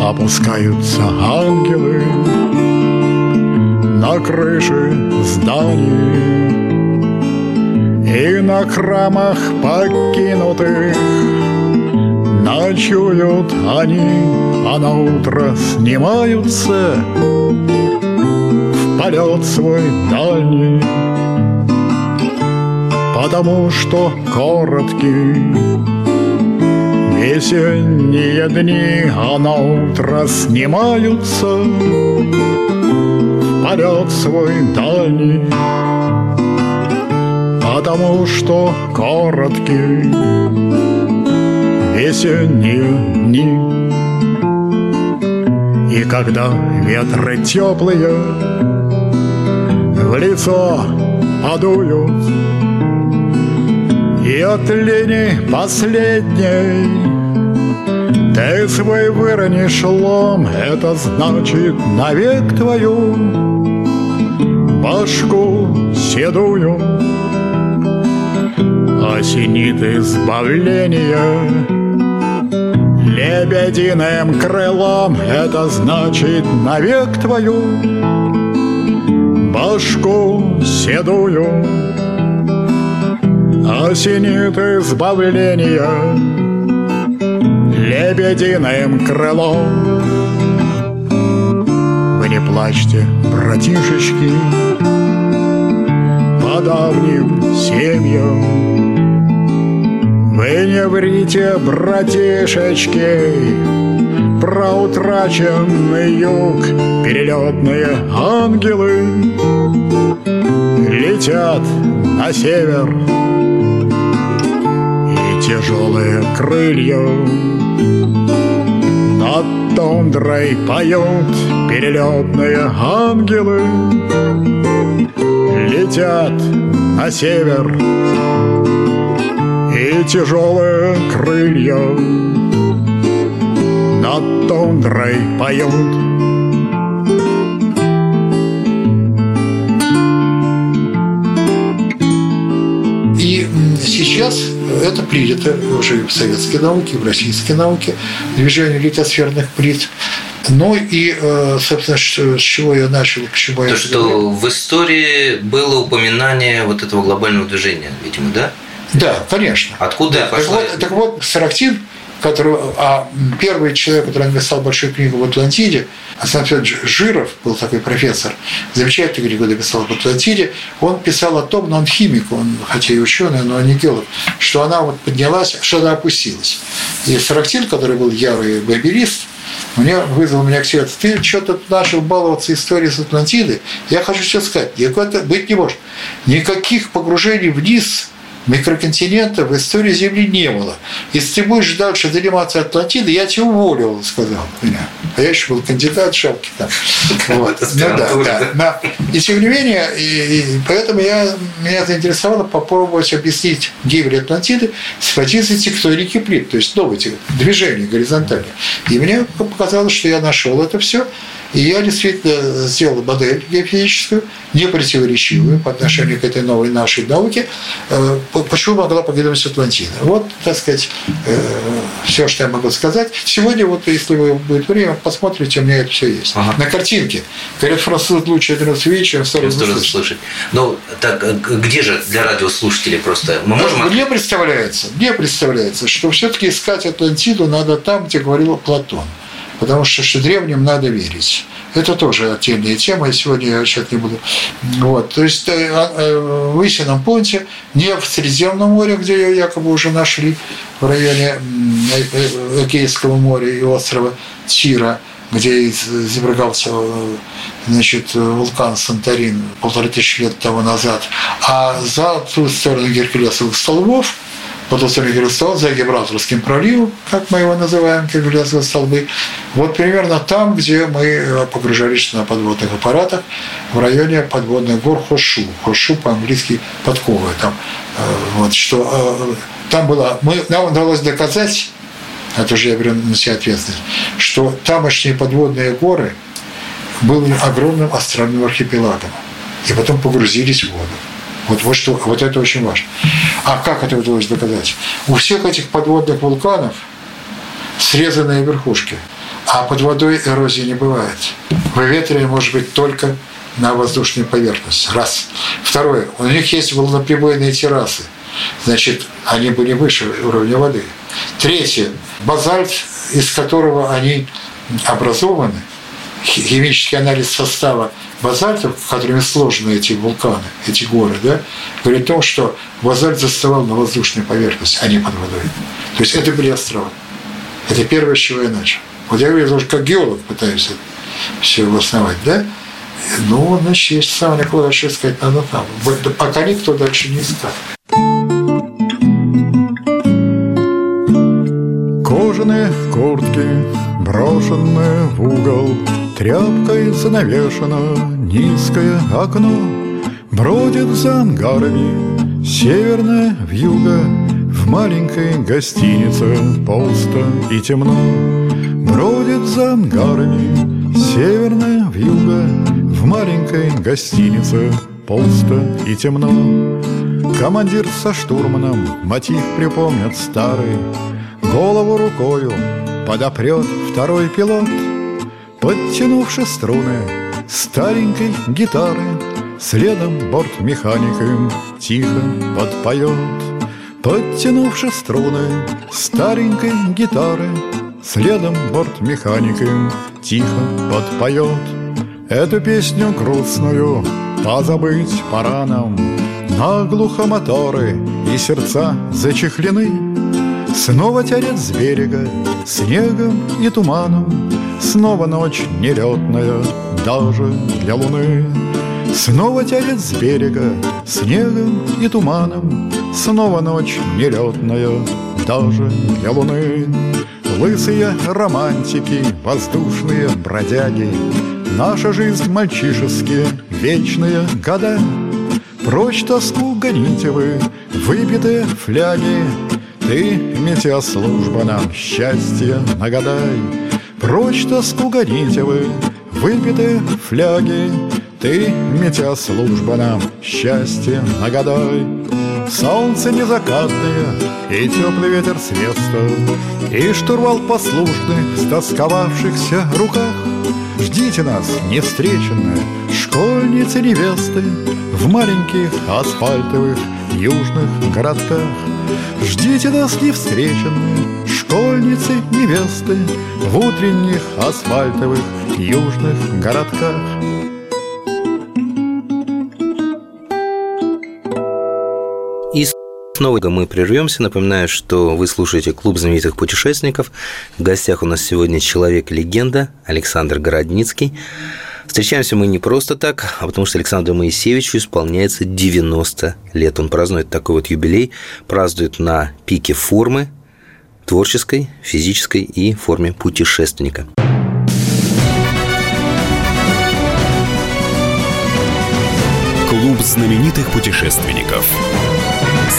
Опускаются 0.03 1.03
ангелы 1.03 2.03
На 3.99 4.19
крыши 4.21 4.93
зданий. 5.23 6.43
И 8.05 8.41
на 8.43 8.67
храмах 8.69 9.39
покинутых 9.63 10.97
Ночуют 12.83 13.53
они, 13.53 14.01
а 14.67 14.77
на 14.77 14.93
утро 14.93 15.55
снимаются 15.55 16.97
В 18.75 19.01
полет 19.01 19.45
свой 19.45 19.83
дальний. 20.11 20.83
Потому 23.15 23.71
что 23.71 24.11
короткий 24.35 25.35
Весенние 27.21 28.49
дни, 28.49 29.05
а 29.17 29.39
на 29.39 29.55
утро 29.55 30.27
снимаются 30.27 31.59
В 31.59 33.65
полет 33.65 34.11
свой 34.11 34.55
дальний. 34.75 35.49
Потому 37.63 38.27
что 38.27 38.75
короткий 38.93 40.92
весенние 42.03 42.83
дни. 43.27 43.47
И 45.95 46.03
когда 46.05 46.49
ветры 46.85 47.39
теплые 47.45 48.09
в 49.95 50.19
лицо 50.19 50.85
подуют, 51.45 52.25
и 54.27 54.41
от 54.41 54.69
лени 54.69 55.49
последней 55.49 56.89
ты 58.35 58.69
свой 58.69 59.11
выронишь 59.11 59.85
лом, 59.85 60.47
это 60.47 60.95
значит 60.95 61.77
навек 61.97 62.57
твою 62.57 63.15
башку 64.83 65.93
седую. 65.95 66.81
Осенит 69.15 69.81
избавление 69.81 71.72
Лебединым 73.05 74.39
крылом. 74.39 75.17
Это 75.21 75.69
значит 75.69 76.45
навек 76.65 77.19
твою 77.21 77.63
Башку 79.53 80.61
седую. 80.63 81.47
Осенит 83.67 84.57
избавление 84.57 85.83
Лебединым 87.77 89.05
крылом. 89.05 90.03
Вы 92.19 92.29
не 92.29 92.41
плачьте, 92.41 93.05
братишечки 93.31 94.33
По 96.41 96.61
давним 96.61 97.55
семьям 97.55 98.72
вы 100.43 100.67
не 100.67 100.89
врите, 100.89 101.57
братишечки, 101.57 103.21
Про 104.41 104.73
утраченный 104.73 106.15
юг 106.15 106.67
Перелетные 107.05 107.87
ангелы 108.13 109.07
Летят 110.89 111.63
на 112.19 112.33
север. 112.33 112.89
И 115.13 115.43
тяжелые 115.43 116.25
крылья 116.37 117.07
Над 119.21 119.77
тундрой 119.77 120.57
поют 120.67 121.37
Перелетные 121.69 122.69
ангелы 122.77 123.61
Летят 125.69 126.33
на 126.97 127.11
север 127.13 128.92
и 129.83 130.05
тяжелые 130.05 130.97
крылья 131.13 131.75
Над 134.01 134.47
тундрой 134.47 135.17
поют 135.41 135.73
И 143.19 143.49
сейчас 143.85 144.41
это 144.83 145.03
принято 145.03 145.57
уже 145.79 146.07
в 146.07 146.13
советской 146.13 146.59
науке, 146.59 146.97
в 146.97 147.05
российской 147.05 147.53
науке, 147.53 147.95
движение 148.37 148.79
литосферных 148.79 149.49
плит. 149.51 149.89
Ну 150.49 150.75
и, 150.75 151.15
э, 151.21 151.59
собственно, 151.61 151.97
с 151.97 152.41
чего 152.41 152.75
я 152.75 152.89
начал, 152.89 153.23
к 153.27 153.35
чему 153.35 153.59
То, 153.59 153.69
я 153.69 153.77
что 153.77 154.31
в 154.31 154.49
истории 154.49 155.37
было 155.37 155.81
упоминание 155.81 156.65
вот 156.65 156.83
этого 156.83 157.03
глобального 157.03 157.47
движения, 157.47 157.93
видимо, 158.05 158.33
да? 158.33 158.53
Да, 158.95 159.25
конечно. 159.29 159.77
Откуда 159.79 160.21
так 160.21 160.31
пошла? 160.31 160.57
вот, 160.57 160.79
так 160.79 160.91
вот, 160.91 161.25
Сарактин, 161.25 161.81
который, 162.21 162.57
а 162.77 163.09
первый 163.41 163.75
человек, 163.75 164.07
который 164.07 164.29
написал 164.29 164.61
большую 164.61 164.95
книгу 164.95 165.19
в 165.19 165.25
Атлантиде, 165.25 165.89
Александр 166.19 166.65
Жиров 166.65 167.31
был 167.43 167.55
такой 167.55 167.81
профессор, 167.81 168.35
замечательный 168.75 169.29
книгу 169.29 169.45
написал 169.45 169.85
в 169.85 169.91
Атлантиде, 169.91 170.53
он 170.81 171.01
писал 171.01 171.37
о 171.39 171.43
том, 171.43 171.69
но 171.69 171.79
он 171.79 171.87
химик, 171.87 172.31
он 172.31 172.57
хотя 172.69 172.95
и 172.95 172.99
ученый, 172.99 173.43
но 173.43 173.61
не 173.61 173.75
геолог, 173.75 174.05
что 174.39 174.63
она 174.63 174.83
вот 174.83 175.01
поднялась, 175.01 175.59
что 175.61 175.79
она 175.79 175.93
опустилась. 175.93 176.61
И 177.07 177.19
Сарактин, 177.19 177.67
который 177.67 177.97
был 177.97 178.11
ярый 178.11 178.61
баберист, 178.61 179.23
мне 179.77 179.99
вызвал 179.99 180.45
меня 180.45 180.61
к 180.61 180.65
себе, 180.65 180.87
ты 181.01 181.23
что-то 181.23 181.59
начал 181.69 182.01
баловаться 182.01 182.53
историей 182.53 182.91
с 182.91 182.99
Атлантиды. 182.99 183.61
Я 183.91 184.03
хочу 184.03 184.23
тебе 184.23 184.41
сказать, 184.41 184.79
никакого 184.79 185.07
быть 185.23 185.49
не 185.49 185.55
может. 185.55 185.77
Никаких 186.27 186.91
погружений 186.91 187.49
вниз 187.49 188.11
микроконтинента 188.47 189.45
в 189.45 189.57
истории 189.57 189.93
Земли 189.93 190.27
не 190.27 190.51
было. 190.51 190.77
Если 191.13 191.43
ты 191.43 191.49
будешь 191.49 191.75
дальше 191.75 192.11
заниматься 192.11 192.61
Атлантидой, 192.61 193.15
я 193.15 193.27
тебя 193.27 193.45
уволил, 193.45 194.03
сказал 194.03 194.47
меня. 194.63 194.89
А 195.17 195.23
я 195.23 195.31
еще 195.31 195.55
был 195.55 195.63
кандидат 195.63 196.15
шапки 196.15 196.51
там. 196.59 196.69
Вот. 197.29 197.61
Ну, 197.61 197.69
да, 197.79 198.15
да, 198.25 198.51
да. 198.55 198.81
И 199.13 199.21
тем 199.21 199.41
не 199.41 199.47
менее, 199.47 199.89
и, 199.97 200.41
и 200.41 200.61
поэтому 200.67 201.01
я, 201.01 201.35
меня 201.63 201.85
заинтересовало 201.85 202.45
попробовать 202.45 203.13
объяснить 203.13 203.73
гибель 203.85 204.19
Атлантиды 204.19 204.73
с 205.01 205.11
позиции 205.11 205.57
тектоники 205.57 206.19
плит, 206.19 206.51
то 206.51 206.57
есть 206.57 206.75
новые 206.77 207.01
движения 207.39 207.87
горизонтальные. 207.87 208.53
И 208.91 208.99
мне 208.99 209.25
показалось, 209.39 209.93
что 209.93 210.09
я 210.09 210.21
нашел 210.21 210.63
это 210.63 210.79
все. 210.79 211.07
И 211.55 211.61
я 211.61 211.83
действительно 211.83 212.67
сделал 212.67 213.03
модель 213.03 213.45
геофизическую, 213.51 214.25
не 214.55 214.67
противоречивую 214.67 215.59
по 215.61 215.71
отношению 215.71 216.21
к 216.21 216.25
этой 216.25 216.43
новой 216.43 216.71
нашей 216.71 217.07
науке, 217.07 217.47
почему 218.51 218.77
могла 218.77 219.03
погибнуть 219.03 219.45
Атлантида. 219.45 219.93
Вот, 220.01 220.27
так 220.45 220.57
сказать, 220.57 220.89
все, 222.05 222.29
что 222.29 222.45
я 222.45 222.49
могу 222.49 222.71
сказать. 222.71 223.13
Сегодня, 223.25 223.67
вот, 223.67 223.87
если 223.87 224.17
вы 224.17 224.35
будет 224.35 224.69
время, 224.69 224.95
посмотрите, 224.95 225.61
у 225.61 225.63
меня 225.65 225.79
это 225.79 225.91
все 225.91 226.09
есть. 226.09 226.33
Ага. 226.35 226.55
На 226.59 226.67
картинке. 226.67 227.23
Говорят, 227.61 227.81
француз 227.81 228.27
лучше 228.27 228.55
это 228.55 228.65
видеть, 228.65 229.07
чем 229.07 229.25
второй 229.25 229.53
слышать. 229.53 229.85
слышать. 229.85 230.19
Ну, 230.53 230.79
так 231.01 231.25
где 231.61 231.83
же 231.83 232.03
для 232.09 232.25
радиослушателей 232.25 232.99
просто? 232.99 233.41
Мы 233.47 233.57
можем... 233.57 233.87
Мне 233.91 234.07
представляется, 234.07 234.89
мне 234.97 235.13
представляется, 235.13 235.87
что 235.89 236.11
все-таки 236.11 236.49
искать 236.49 236.87
Атлантиду 236.87 237.47
надо 237.47 237.77
там, 237.77 238.07
где 238.07 238.21
говорил 238.21 238.57
Платон 238.57 239.05
потому 239.63 239.85
что, 239.85 240.03
что 240.03 240.21
древним 240.21 240.65
надо 240.65 240.89
верить. 240.89 241.45
Это 241.73 241.95
тоже 241.95 242.33
отдельная 242.33 242.75
тема, 242.75 243.09
и 243.09 243.13
сегодня 243.13 243.51
я 243.51 243.65
сейчас 243.65 243.93
не 243.93 243.99
буду. 243.99 244.19
Вот. 244.81 245.15
То 245.15 245.23
есть 245.23 245.47
в 245.47 246.67
Исином 246.67 247.01
понте, 247.05 247.47
не 247.73 247.95
в 247.95 248.05
Средиземном 248.05 248.71
море, 248.71 248.97
где 248.97 249.15
ее 249.15 249.37
якобы 249.37 249.71
уже 249.71 249.93
нашли, 249.93 250.37
в 250.81 250.87
районе 250.89 251.37
Эгейского 252.65 253.15
моря 253.15 253.49
и 253.57 253.63
острова 253.63 254.13
Тира, 254.49 254.99
где 255.31 255.69
изображался 255.69 256.71
значит, 257.69 258.17
вулкан 258.17 258.77
Санторин 258.77 259.45
полторы 259.61 259.91
тысячи 259.91 260.23
лет 260.23 260.37
тому 260.41 260.63
назад, 260.63 261.05
а 261.49 261.81
за 261.81 262.19
ту 262.35 262.49
сторону 262.49 262.89
Геркулесовых 262.89 263.57
столбов– 263.57 264.17
сторону 264.69 265.13
Геркулесового, 265.13 265.57
за 265.57 265.71
Гибралтарским 265.73 266.41
проливом, 266.41 266.93
как 267.11 267.31
мы 267.31 267.41
его 267.41 267.55
называем, 267.55 268.07
Геркулесовые 268.07 268.65
столбы, 268.65 269.07
вот 269.55 269.77
примерно 269.77 270.19
там, 270.19 270.55
где 270.55 270.87
мы 270.87 271.47
погружались 271.53 272.13
на 272.13 272.25
подводных 272.25 272.73
аппаратах, 272.73 273.23
в 273.73 273.79
районе 273.79 274.23
подводных 274.23 274.83
гор 274.83 275.03
Хошу. 275.09 275.43
Хошу 275.65 275.97
по-английски 275.97 276.61
подковы. 276.85 277.29
Там, 277.41 277.55
вот, 278.37 278.55
что 278.55 279.37
там 279.71 279.87
было, 279.87 280.19
мы, 280.23 280.43
нам 280.49 280.65
удалось 280.67 281.01
доказать, 281.01 281.71
это 282.37 282.55
уже 282.55 282.71
я 282.71 282.77
беру 282.77 282.95
на 282.95 283.15
себя 283.15 283.35
ответственность, 283.35 283.83
что 284.17 284.57
тамошние 284.65 285.15
подводные 285.15 285.73
горы 285.73 286.15
были 287.03 287.35
огромным 287.43 287.93
астральным 287.93 288.45
архипелагом. 288.45 289.11
И 289.69 289.73
потом 289.75 290.01
погрузились 290.01 290.65
в 290.65 290.73
воду. 290.73 290.89
Вот, 291.49 291.63
вот, 291.63 291.75
что, 291.75 291.95
вот 291.95 292.23
это 292.23 292.39
очень 292.41 292.65
важно. 292.65 292.87
А 293.45 293.59
как 293.59 293.83
это 293.83 293.97
удалось 293.97 294.27
доказать? 294.27 294.75
У 295.09 295.15
всех 295.15 295.45
этих 295.45 295.69
подводных 295.69 296.23
вулканов 296.23 296.75
срезанные 297.79 298.45
верхушки, 298.45 298.97
а 299.47 299.65
под 299.65 299.81
водой 299.81 300.21
эрозии 300.25 300.63
не 300.63 300.75
бывает. 300.75 301.19
Выветривание 301.75 302.29
может 302.29 302.53
быть 302.53 302.73
только 302.73 303.17
на 303.59 303.75
воздушной 303.75 304.25
поверхности. 304.25 304.91
Раз. 304.95 305.29
Второе. 305.63 306.09
У 306.19 306.25
них 306.25 306.53
есть 306.53 306.73
волноприбойные 306.73 307.53
террасы. 307.53 308.05
Значит, 308.65 309.03
они 309.27 309.51
были 309.51 309.73
выше 309.73 310.07
уровня 310.25 310.57
воды. 310.57 310.85
Третье. 311.39 311.89
Базальт, 312.21 312.71
из 313.13 313.31
которого 313.33 313.93
они 313.93 314.27
образованы, 314.87 315.61
химический 316.25 316.99
анализ 316.99 317.31
состава 317.31 317.93
базальтов, 318.23 318.77
которыми 318.89 319.21
сложены 319.21 319.73
эти 319.73 319.93
вулканы, 319.95 320.45
эти 320.67 320.85
горы, 320.85 321.15
да, 321.23 321.41
говорит 321.85 322.05
о 322.05 322.15
том, 322.15 322.23
что 322.23 322.57
базальт 322.81 323.19
заставал 323.19 323.65
на 323.65 323.75
воздушной 323.75 324.25
поверхности, 324.25 324.79
а 324.81 324.89
не 324.89 324.99
под 324.99 325.15
водой. 325.15 325.43
То 325.97 326.03
есть 326.03 326.15
это 326.15 326.31
были 326.33 326.51
острова. 326.51 326.89
Это 327.69 327.85
первое, 327.85 328.15
с 328.15 328.19
чего 328.19 328.43
я 328.43 328.49
начал. 328.49 328.81
Вот 329.09 329.21
я 329.21 329.29
говорю, 329.29 329.49
тоже 329.49 329.67
как 329.67 329.85
геолог 329.85 330.21
пытаюсь 330.21 330.71
все 331.41 331.67
обосновать, 331.67 332.17
да? 332.25 332.45
Ну, 333.29 333.59
значит, 333.63 333.91
есть 333.91 334.17
самое 334.17 334.45
дальше 334.51 334.87
искать 334.87 335.21
надо 335.21 335.43
там. 335.51 335.67
Пока 336.17 336.45
никто 336.45 336.75
дальше 336.75 337.09
не 337.11 337.21
искал. 337.21 337.51
Кожаные 342.05 342.71
в 342.71 342.91
куртке, 342.93 343.65
брошенные 344.01 345.09
в 345.09 345.23
угол– 345.23 345.77
Тряпкой 346.23 346.93
занавешено 346.93 347.97
низкое 348.17 348.97
окно. 349.13 349.51
Бродит 350.31 350.87
за 350.91 351.23
ангарами 351.23 352.45
северная 352.45 353.37
вьюга. 353.45 353.99
В 354.53 354.69
маленькой 354.69 355.43
гостинице 355.43 356.37
пусто 356.65 357.27
и 357.51 357.61
темно. 357.61 357.97
Бродит 358.87 359.43
за 359.49 359.73
ангарами 359.73 360.95
северная 360.95 361.91
вьюга. 361.91 362.47
В 362.69 363.05
маленькой 363.05 363.73
гостинице 363.81 364.73
пусто 365.09 365.77
и 365.89 365.97
темно. 365.97 366.31
Командир 367.41 367.85
со 368.01 368.15
штурманом 368.15 368.79
мотив 369.03 369.43
припомнят 369.57 370.17
старый. 370.17 370.77
Голову 371.53 371.97
рукою 371.97 372.53
подопрет 373.09 373.67
второй 373.91 374.29
пилот 374.29 374.69
Подтянувши 375.63 376.45
струны 376.45 376.99
старенькой 377.47 378.35
гитары 378.49 379.01
Следом 379.61 380.33
бортмехаником 380.33 381.53
тихо 381.79 382.21
подпоет 382.59 383.13
Подтянувши 384.03 384.91
струны 384.91 385.65
старенькой 385.93 386.73
гитары 386.97 387.49
Следом 388.03 388.57
бортмехаником 388.73 389.93
тихо 390.21 390.91
подпоет 390.91 391.63
Эту 392.29 392.61
песню 392.61 393.13
грустную 393.13 394.05
позабыть 394.43 395.23
пора 395.31 395.65
нам. 395.65 395.97
Наглухо 396.59 397.27
моторы 397.27 397.97
и 398.35 398.37
сердца 398.37 398.97
зачехлены 399.13 400.22
Снова 400.75 401.23
тянет 401.23 401.59
с 401.59 401.71
берега 401.71 402.29
снегом 402.65 403.43
и 403.61 403.69
туманом. 403.69 404.51
Снова 404.81 405.27
ночь 405.27 405.63
нелетная 405.81 406.65
даже 407.05 407.47
для 407.83 407.95
луны. 407.95 408.47
Снова 409.15 409.65
тянет 409.65 410.01
с 410.01 410.13
берега 410.13 410.73
снегом 411.05 411.85
и 412.01 412.09
туманом. 412.09 412.91
Снова 413.15 413.61
ночь 413.61 413.99
нелетная 414.17 414.99
даже 415.47 415.91
для 416.21 416.31
луны. 416.31 416.87
Лысые 417.59 418.15
романтики, 418.27 419.25
воздушные 419.45 420.31
бродяги. 420.31 421.11
Наша 421.77 422.13
жизнь 422.13 422.51
мальчишеские, 422.51 423.47
вечные 423.71 424.47
года. 424.65 424.99
Прочь 425.85 426.25
тоску 426.25 426.75
гоните 426.75 427.31
вы, 427.31 427.61
выпитые 427.93 428.65
фляги 428.65 429.45
Ты, 430.13 430.37
метеослужба, 430.37 431.65
нам 431.65 431.91
счастье 431.91 432.83
нагадай. 432.99 433.57
Прочь 434.21 434.67
тоску 434.67 435.09
вы, 435.09 435.87
выпитые 436.33 437.01
фляги. 437.31 437.91
Ты, 438.39 438.69
метеослужба, 439.01 439.97
нам 439.97 440.21
счастье 440.43 441.23
нагадай. 441.41 442.07
Солнце 442.69 443.33
незакатное 443.33 444.35
и 444.71 444.87
теплый 444.87 445.31
ветер 445.31 445.57
с 445.59 445.71
места 445.71 446.95
И 446.95 447.11
штурвал 447.15 447.59
послушный 447.61 448.43
в 448.55 448.67
стосковавшихся 448.67 449.89
руках. 449.97 450.35
Ждите 451.01 451.43
нас, 451.43 451.67
невстреченные, 451.89 452.77
школьницы 453.11 454.03
невесты 454.03 454.61
В 455.15 455.31
маленьких 455.31 455.91
асфальтовых 456.07 456.99
южных 457.33 458.13
городках 458.13 458.92
Ждите 459.43 459.91
нас, 459.91 460.21
невстреченные, 460.21 461.47
школьницы 461.47 462.33
невесты 462.53 463.17
В 463.59 463.77
утренних 463.79 464.43
асфальтовых 464.59 465.41
южных 465.79 466.61
городках 466.61 467.21
Снова 473.43 473.69
мы 473.71 473.89
прервемся. 473.89 474.41
Напоминаю, 474.41 474.87
что 474.87 475.35
вы 475.37 475.49
слушаете 475.49 475.93
клуб 475.93 476.17
знаменитых 476.17 476.55
путешественников. 476.55 477.33
В 477.77 477.83
гостях 477.83 478.23
у 478.23 478.27
нас 478.27 478.41
сегодня 478.41 478.79
человек-легенда 478.79 479.89
Александр 480.05 480.61
Городницкий. 480.61 481.37
Встречаемся 482.13 482.57
мы 482.57 482.67
не 482.67 482.79
просто 482.79 483.17
так, 483.17 483.57
а 483.59 483.67
потому 483.67 483.87
что 483.87 483.97
Александру 483.97 484.35
Моисеевичу 484.35 484.99
исполняется 484.99 485.65
90 485.65 486.57
лет. 486.75 487.01
Он 487.01 487.09
празднует 487.09 487.49
такой 487.49 487.77
вот 487.77 487.87
юбилей, 487.87 488.33
празднует 488.69 489.19
на 489.19 489.53
пике 489.65 489.95
формы 489.95 490.49
творческой, 491.25 491.89
физической 492.03 492.65
и 492.65 492.93
форме 492.93 493.33
путешественника. 493.33 494.27
Клуб 499.89 500.21
знаменитых 500.21 500.91
путешественников. 500.91 501.87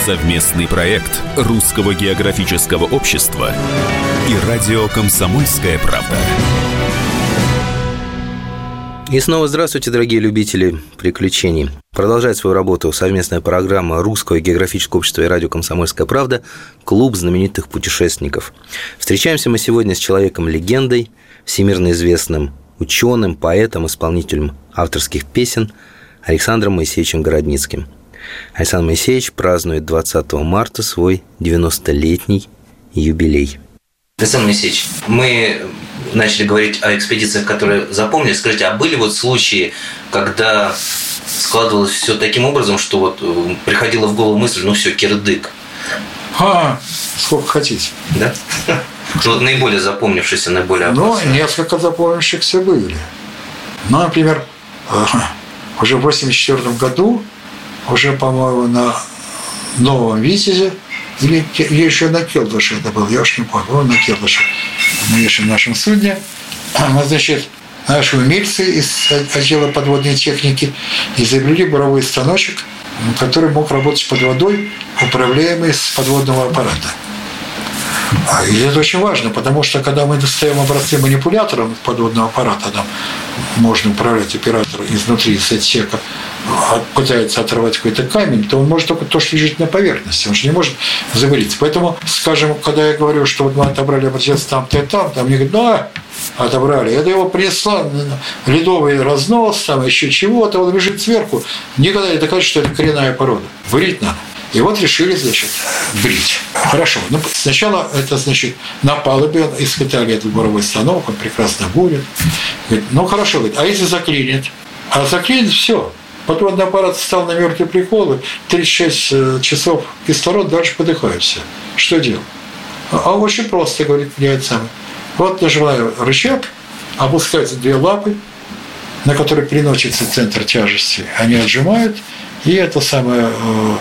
Совместный 0.08 0.68
проект 0.68 1.22
Русского 1.38 1.94
географического 1.94 2.86
общества 2.86 3.54
и 4.28 4.48
радио 4.50 4.88
«Комсомольская 4.88 5.78
правда». 5.78 6.18
И 9.14 9.20
снова 9.20 9.48
здравствуйте, 9.48 9.92
дорогие 9.92 10.20
любители 10.20 10.82
приключений. 10.98 11.70
Продолжает 11.92 12.36
свою 12.36 12.56
работу 12.56 12.92
совместная 12.92 13.42
программа 13.42 14.02
Русского 14.02 14.40
географического 14.40 14.98
общества 14.98 15.22
и 15.22 15.28
радио 15.28 15.50
«Комсомольская 15.50 16.08
правда» 16.08 16.42
«Клуб 16.84 17.16
знаменитых 17.16 17.68
путешественников». 17.68 18.56
Встречаемся 18.98 19.52
мы 19.52 19.60
сегодня 19.60 19.94
с 19.94 20.00
человеком-легендой, 20.00 21.12
всемирно 21.46 21.92
известным 21.92 22.54
ученым, 22.80 23.36
поэтом, 23.36 23.86
исполнителем 23.86 24.58
авторских 24.74 25.28
песен 25.28 25.72
Александром 26.24 26.74
Моисеевичем 26.74 27.22
Городницким. 27.22 27.86
Александр 28.56 28.88
Моисеевич 28.88 29.34
празднует 29.34 29.86
20 29.86 30.34
марта 30.34 30.82
свой 30.82 31.22
90-летний 31.40 32.50
юбилей. 32.96 33.60
Александр 34.18 34.48
Моисеевич, 34.48 34.88
мы 35.06 35.62
начали 36.16 36.46
говорить 36.46 36.82
о 36.84 36.96
экспедициях, 36.96 37.46
которые 37.46 37.88
запомнили. 37.92 38.34
Скажите, 38.34 38.66
а 38.66 38.74
были 38.76 38.96
вот 38.96 39.16
случаи, 39.16 39.74
когда 40.12 40.74
складывалось 41.28 41.92
все 41.92 42.16
таким 42.16 42.46
образом, 42.46 42.78
что 42.78 43.00
вот 43.00 43.20
э, 43.22 43.56
приходила 43.66 44.08
в 44.08 44.16
голову 44.16 44.38
мысль, 44.38 44.62
ну 44.66 44.74
все, 44.74 44.92
кирдык? 44.92 45.52
А, 46.40 46.80
сколько 47.18 47.48
хотите. 47.48 47.90
Да? 48.20 48.34
Что 49.20 49.32
вот 49.34 49.42
наиболее 49.42 49.80
запомнившийся, 49.80 50.52
наиболее 50.52 50.90
Ну, 50.92 51.14
опасный? 51.14 51.34
несколько 51.34 51.78
запомнившихся 51.78 52.60
были. 52.62 52.96
Ну, 53.90 54.00
например, 54.00 54.44
э, 54.92 55.06
уже 55.82 55.98
в 55.98 56.02
84 56.02 56.58
году, 56.80 57.24
уже, 57.90 58.14
по-моему, 58.14 58.68
на 58.68 58.96
Новом 59.78 60.22
Витязе, 60.22 60.72
или, 61.22 61.46
еще 61.58 62.10
на 62.10 62.24
Келдыше 62.24 62.76
это 62.80 62.92
был, 62.92 63.08
я 63.10 63.22
уж 63.22 63.38
не 63.38 63.46
помню, 63.46 63.84
на 63.84 63.98
Келдыше, 63.98 64.42
на 65.10 65.18
нашем, 65.18 65.48
нашем 65.48 65.76
судне, 65.76 66.18
А, 66.74 67.04
значит, 67.06 67.48
наши 67.88 68.18
умельцы 68.18 68.64
из 68.64 69.12
отдела 69.34 69.72
подводной 69.72 70.16
техники 70.16 70.74
изобрели 71.18 71.66
буровой 71.66 72.02
станочек, 72.02 72.64
который 73.20 73.52
мог 73.52 73.72
работать 73.72 74.08
под 74.08 74.22
водой, 74.22 74.72
управляемый 75.02 75.74
с 75.74 75.92
подводного 75.96 76.50
аппарата. 76.50 76.90
А, 78.30 78.46
И 78.46 78.60
это 78.60 78.80
очень 78.80 79.00
важно, 79.00 79.30
потому 79.30 79.64
что 79.64 79.80
когда 79.82 80.06
мы 80.06 80.18
достаем 80.18 80.60
образцы 80.60 80.98
манипуляторов 80.98 81.70
подводного 81.84 82.28
аппарата, 82.28 82.70
там 82.72 82.86
можно 83.58 83.92
управлять 83.92 84.36
оператором 84.36 84.86
изнутри, 84.90 85.36
из 85.36 85.52
отсека, 85.52 86.00
а 86.48 86.82
пытается 86.94 87.42
оторвать 87.42 87.78
какой-то 87.78 88.04
камень, 88.04 88.44
то 88.44 88.60
он 88.60 88.68
может 88.68 88.88
только 88.88 89.06
то, 89.06 89.20
что 89.20 89.36
лежит 89.36 89.60
на 89.60 89.66
поверхности, 89.66 90.28
он 90.28 90.36
же 90.36 90.48
не 90.48 90.54
может 90.54 90.74
завариться. 91.14 91.58
Поэтому, 91.60 91.98
скажем, 92.06 92.56
когда 92.56 92.88
я 92.88 92.98
говорю, 92.98 93.26
что 93.26 93.46
вот 93.46 93.56
мы 93.56 93.66
отобрали 93.66 94.06
образец 94.06 94.44
там-то 94.44 94.80
и 94.80 94.86
там, 94.86 95.12
там 95.12 95.26
мне 95.26 95.38
говорят, 95.38 95.90
ну, 96.38 96.46
отобрали. 96.46 96.94
Это 96.94 97.10
его 97.10 97.30
принесла 97.30 97.86
ледовый 98.46 99.02
разнос, 99.02 99.64
там 99.64 99.86
еще 99.86 100.10
чего-то, 100.10 100.60
он 100.60 100.74
лежит 100.74 101.02
сверху. 101.02 101.44
Никогда 101.78 102.10
не 102.12 102.18
докажет, 102.18 102.46
что 102.46 102.60
это 102.62 102.70
коренная 102.70 103.14
порода. 103.14 103.44
Варить 103.70 104.02
надо. 104.02 104.18
И 104.54 104.62
вот 104.62 104.80
решили, 104.80 105.16
значит, 105.16 105.50
брить. 106.04 106.40
Хорошо. 106.54 107.00
Ну, 107.10 107.20
сначала 107.34 107.90
это, 107.94 108.18
значит, 108.18 108.56
на 108.84 108.96
палубе 108.96 109.50
испытали 109.58 110.14
этот 110.14 110.32
буровой 110.32 110.62
станок, 110.62 111.10
он 111.10 111.16
прекрасно 111.16 111.68
бурит. 111.74 112.04
Говорит, 112.70 112.88
ну, 112.92 113.06
хорошо, 113.06 113.40
говорит, 113.40 113.58
а 113.58 113.66
если 113.66 113.86
заклинит? 113.86 114.46
А 114.92 115.06
заклинит 115.06 115.52
все. 115.52 115.92
Подводный 116.28 116.66
аппарат 116.66 116.98
стал 116.98 117.26
на 117.26 117.34
мертвые 117.34 117.68
приколы, 117.68 118.22
36 118.48 119.10
э, 119.12 119.40
часов 119.42 119.86
кислород, 120.08 120.50
дальше 120.50 120.76
подыхают 120.78 121.22
все. 121.22 121.42
Что 121.76 122.00
делать? 122.00 122.24
А 122.92 123.12
очень 123.14 123.46
просто, 123.46 123.84
говорит, 123.84 124.12
влияет 124.16 124.46
самое. 124.46 124.70
Вот 125.18 125.42
нажимаю 125.42 125.94
рычаг, 126.00 126.48
опускаются 126.98 127.56
две 127.56 127.76
лапы, 127.76 128.16
на 129.06 129.16
которые 129.16 129.48
переносится 129.48 130.10
центр 130.10 130.44
тяжести. 130.46 131.06
Они 131.18 131.36
отжимают, 131.36 131.98
и 132.46 132.54
это 132.54 132.80
самое 132.80 133.30
э, 133.30 133.78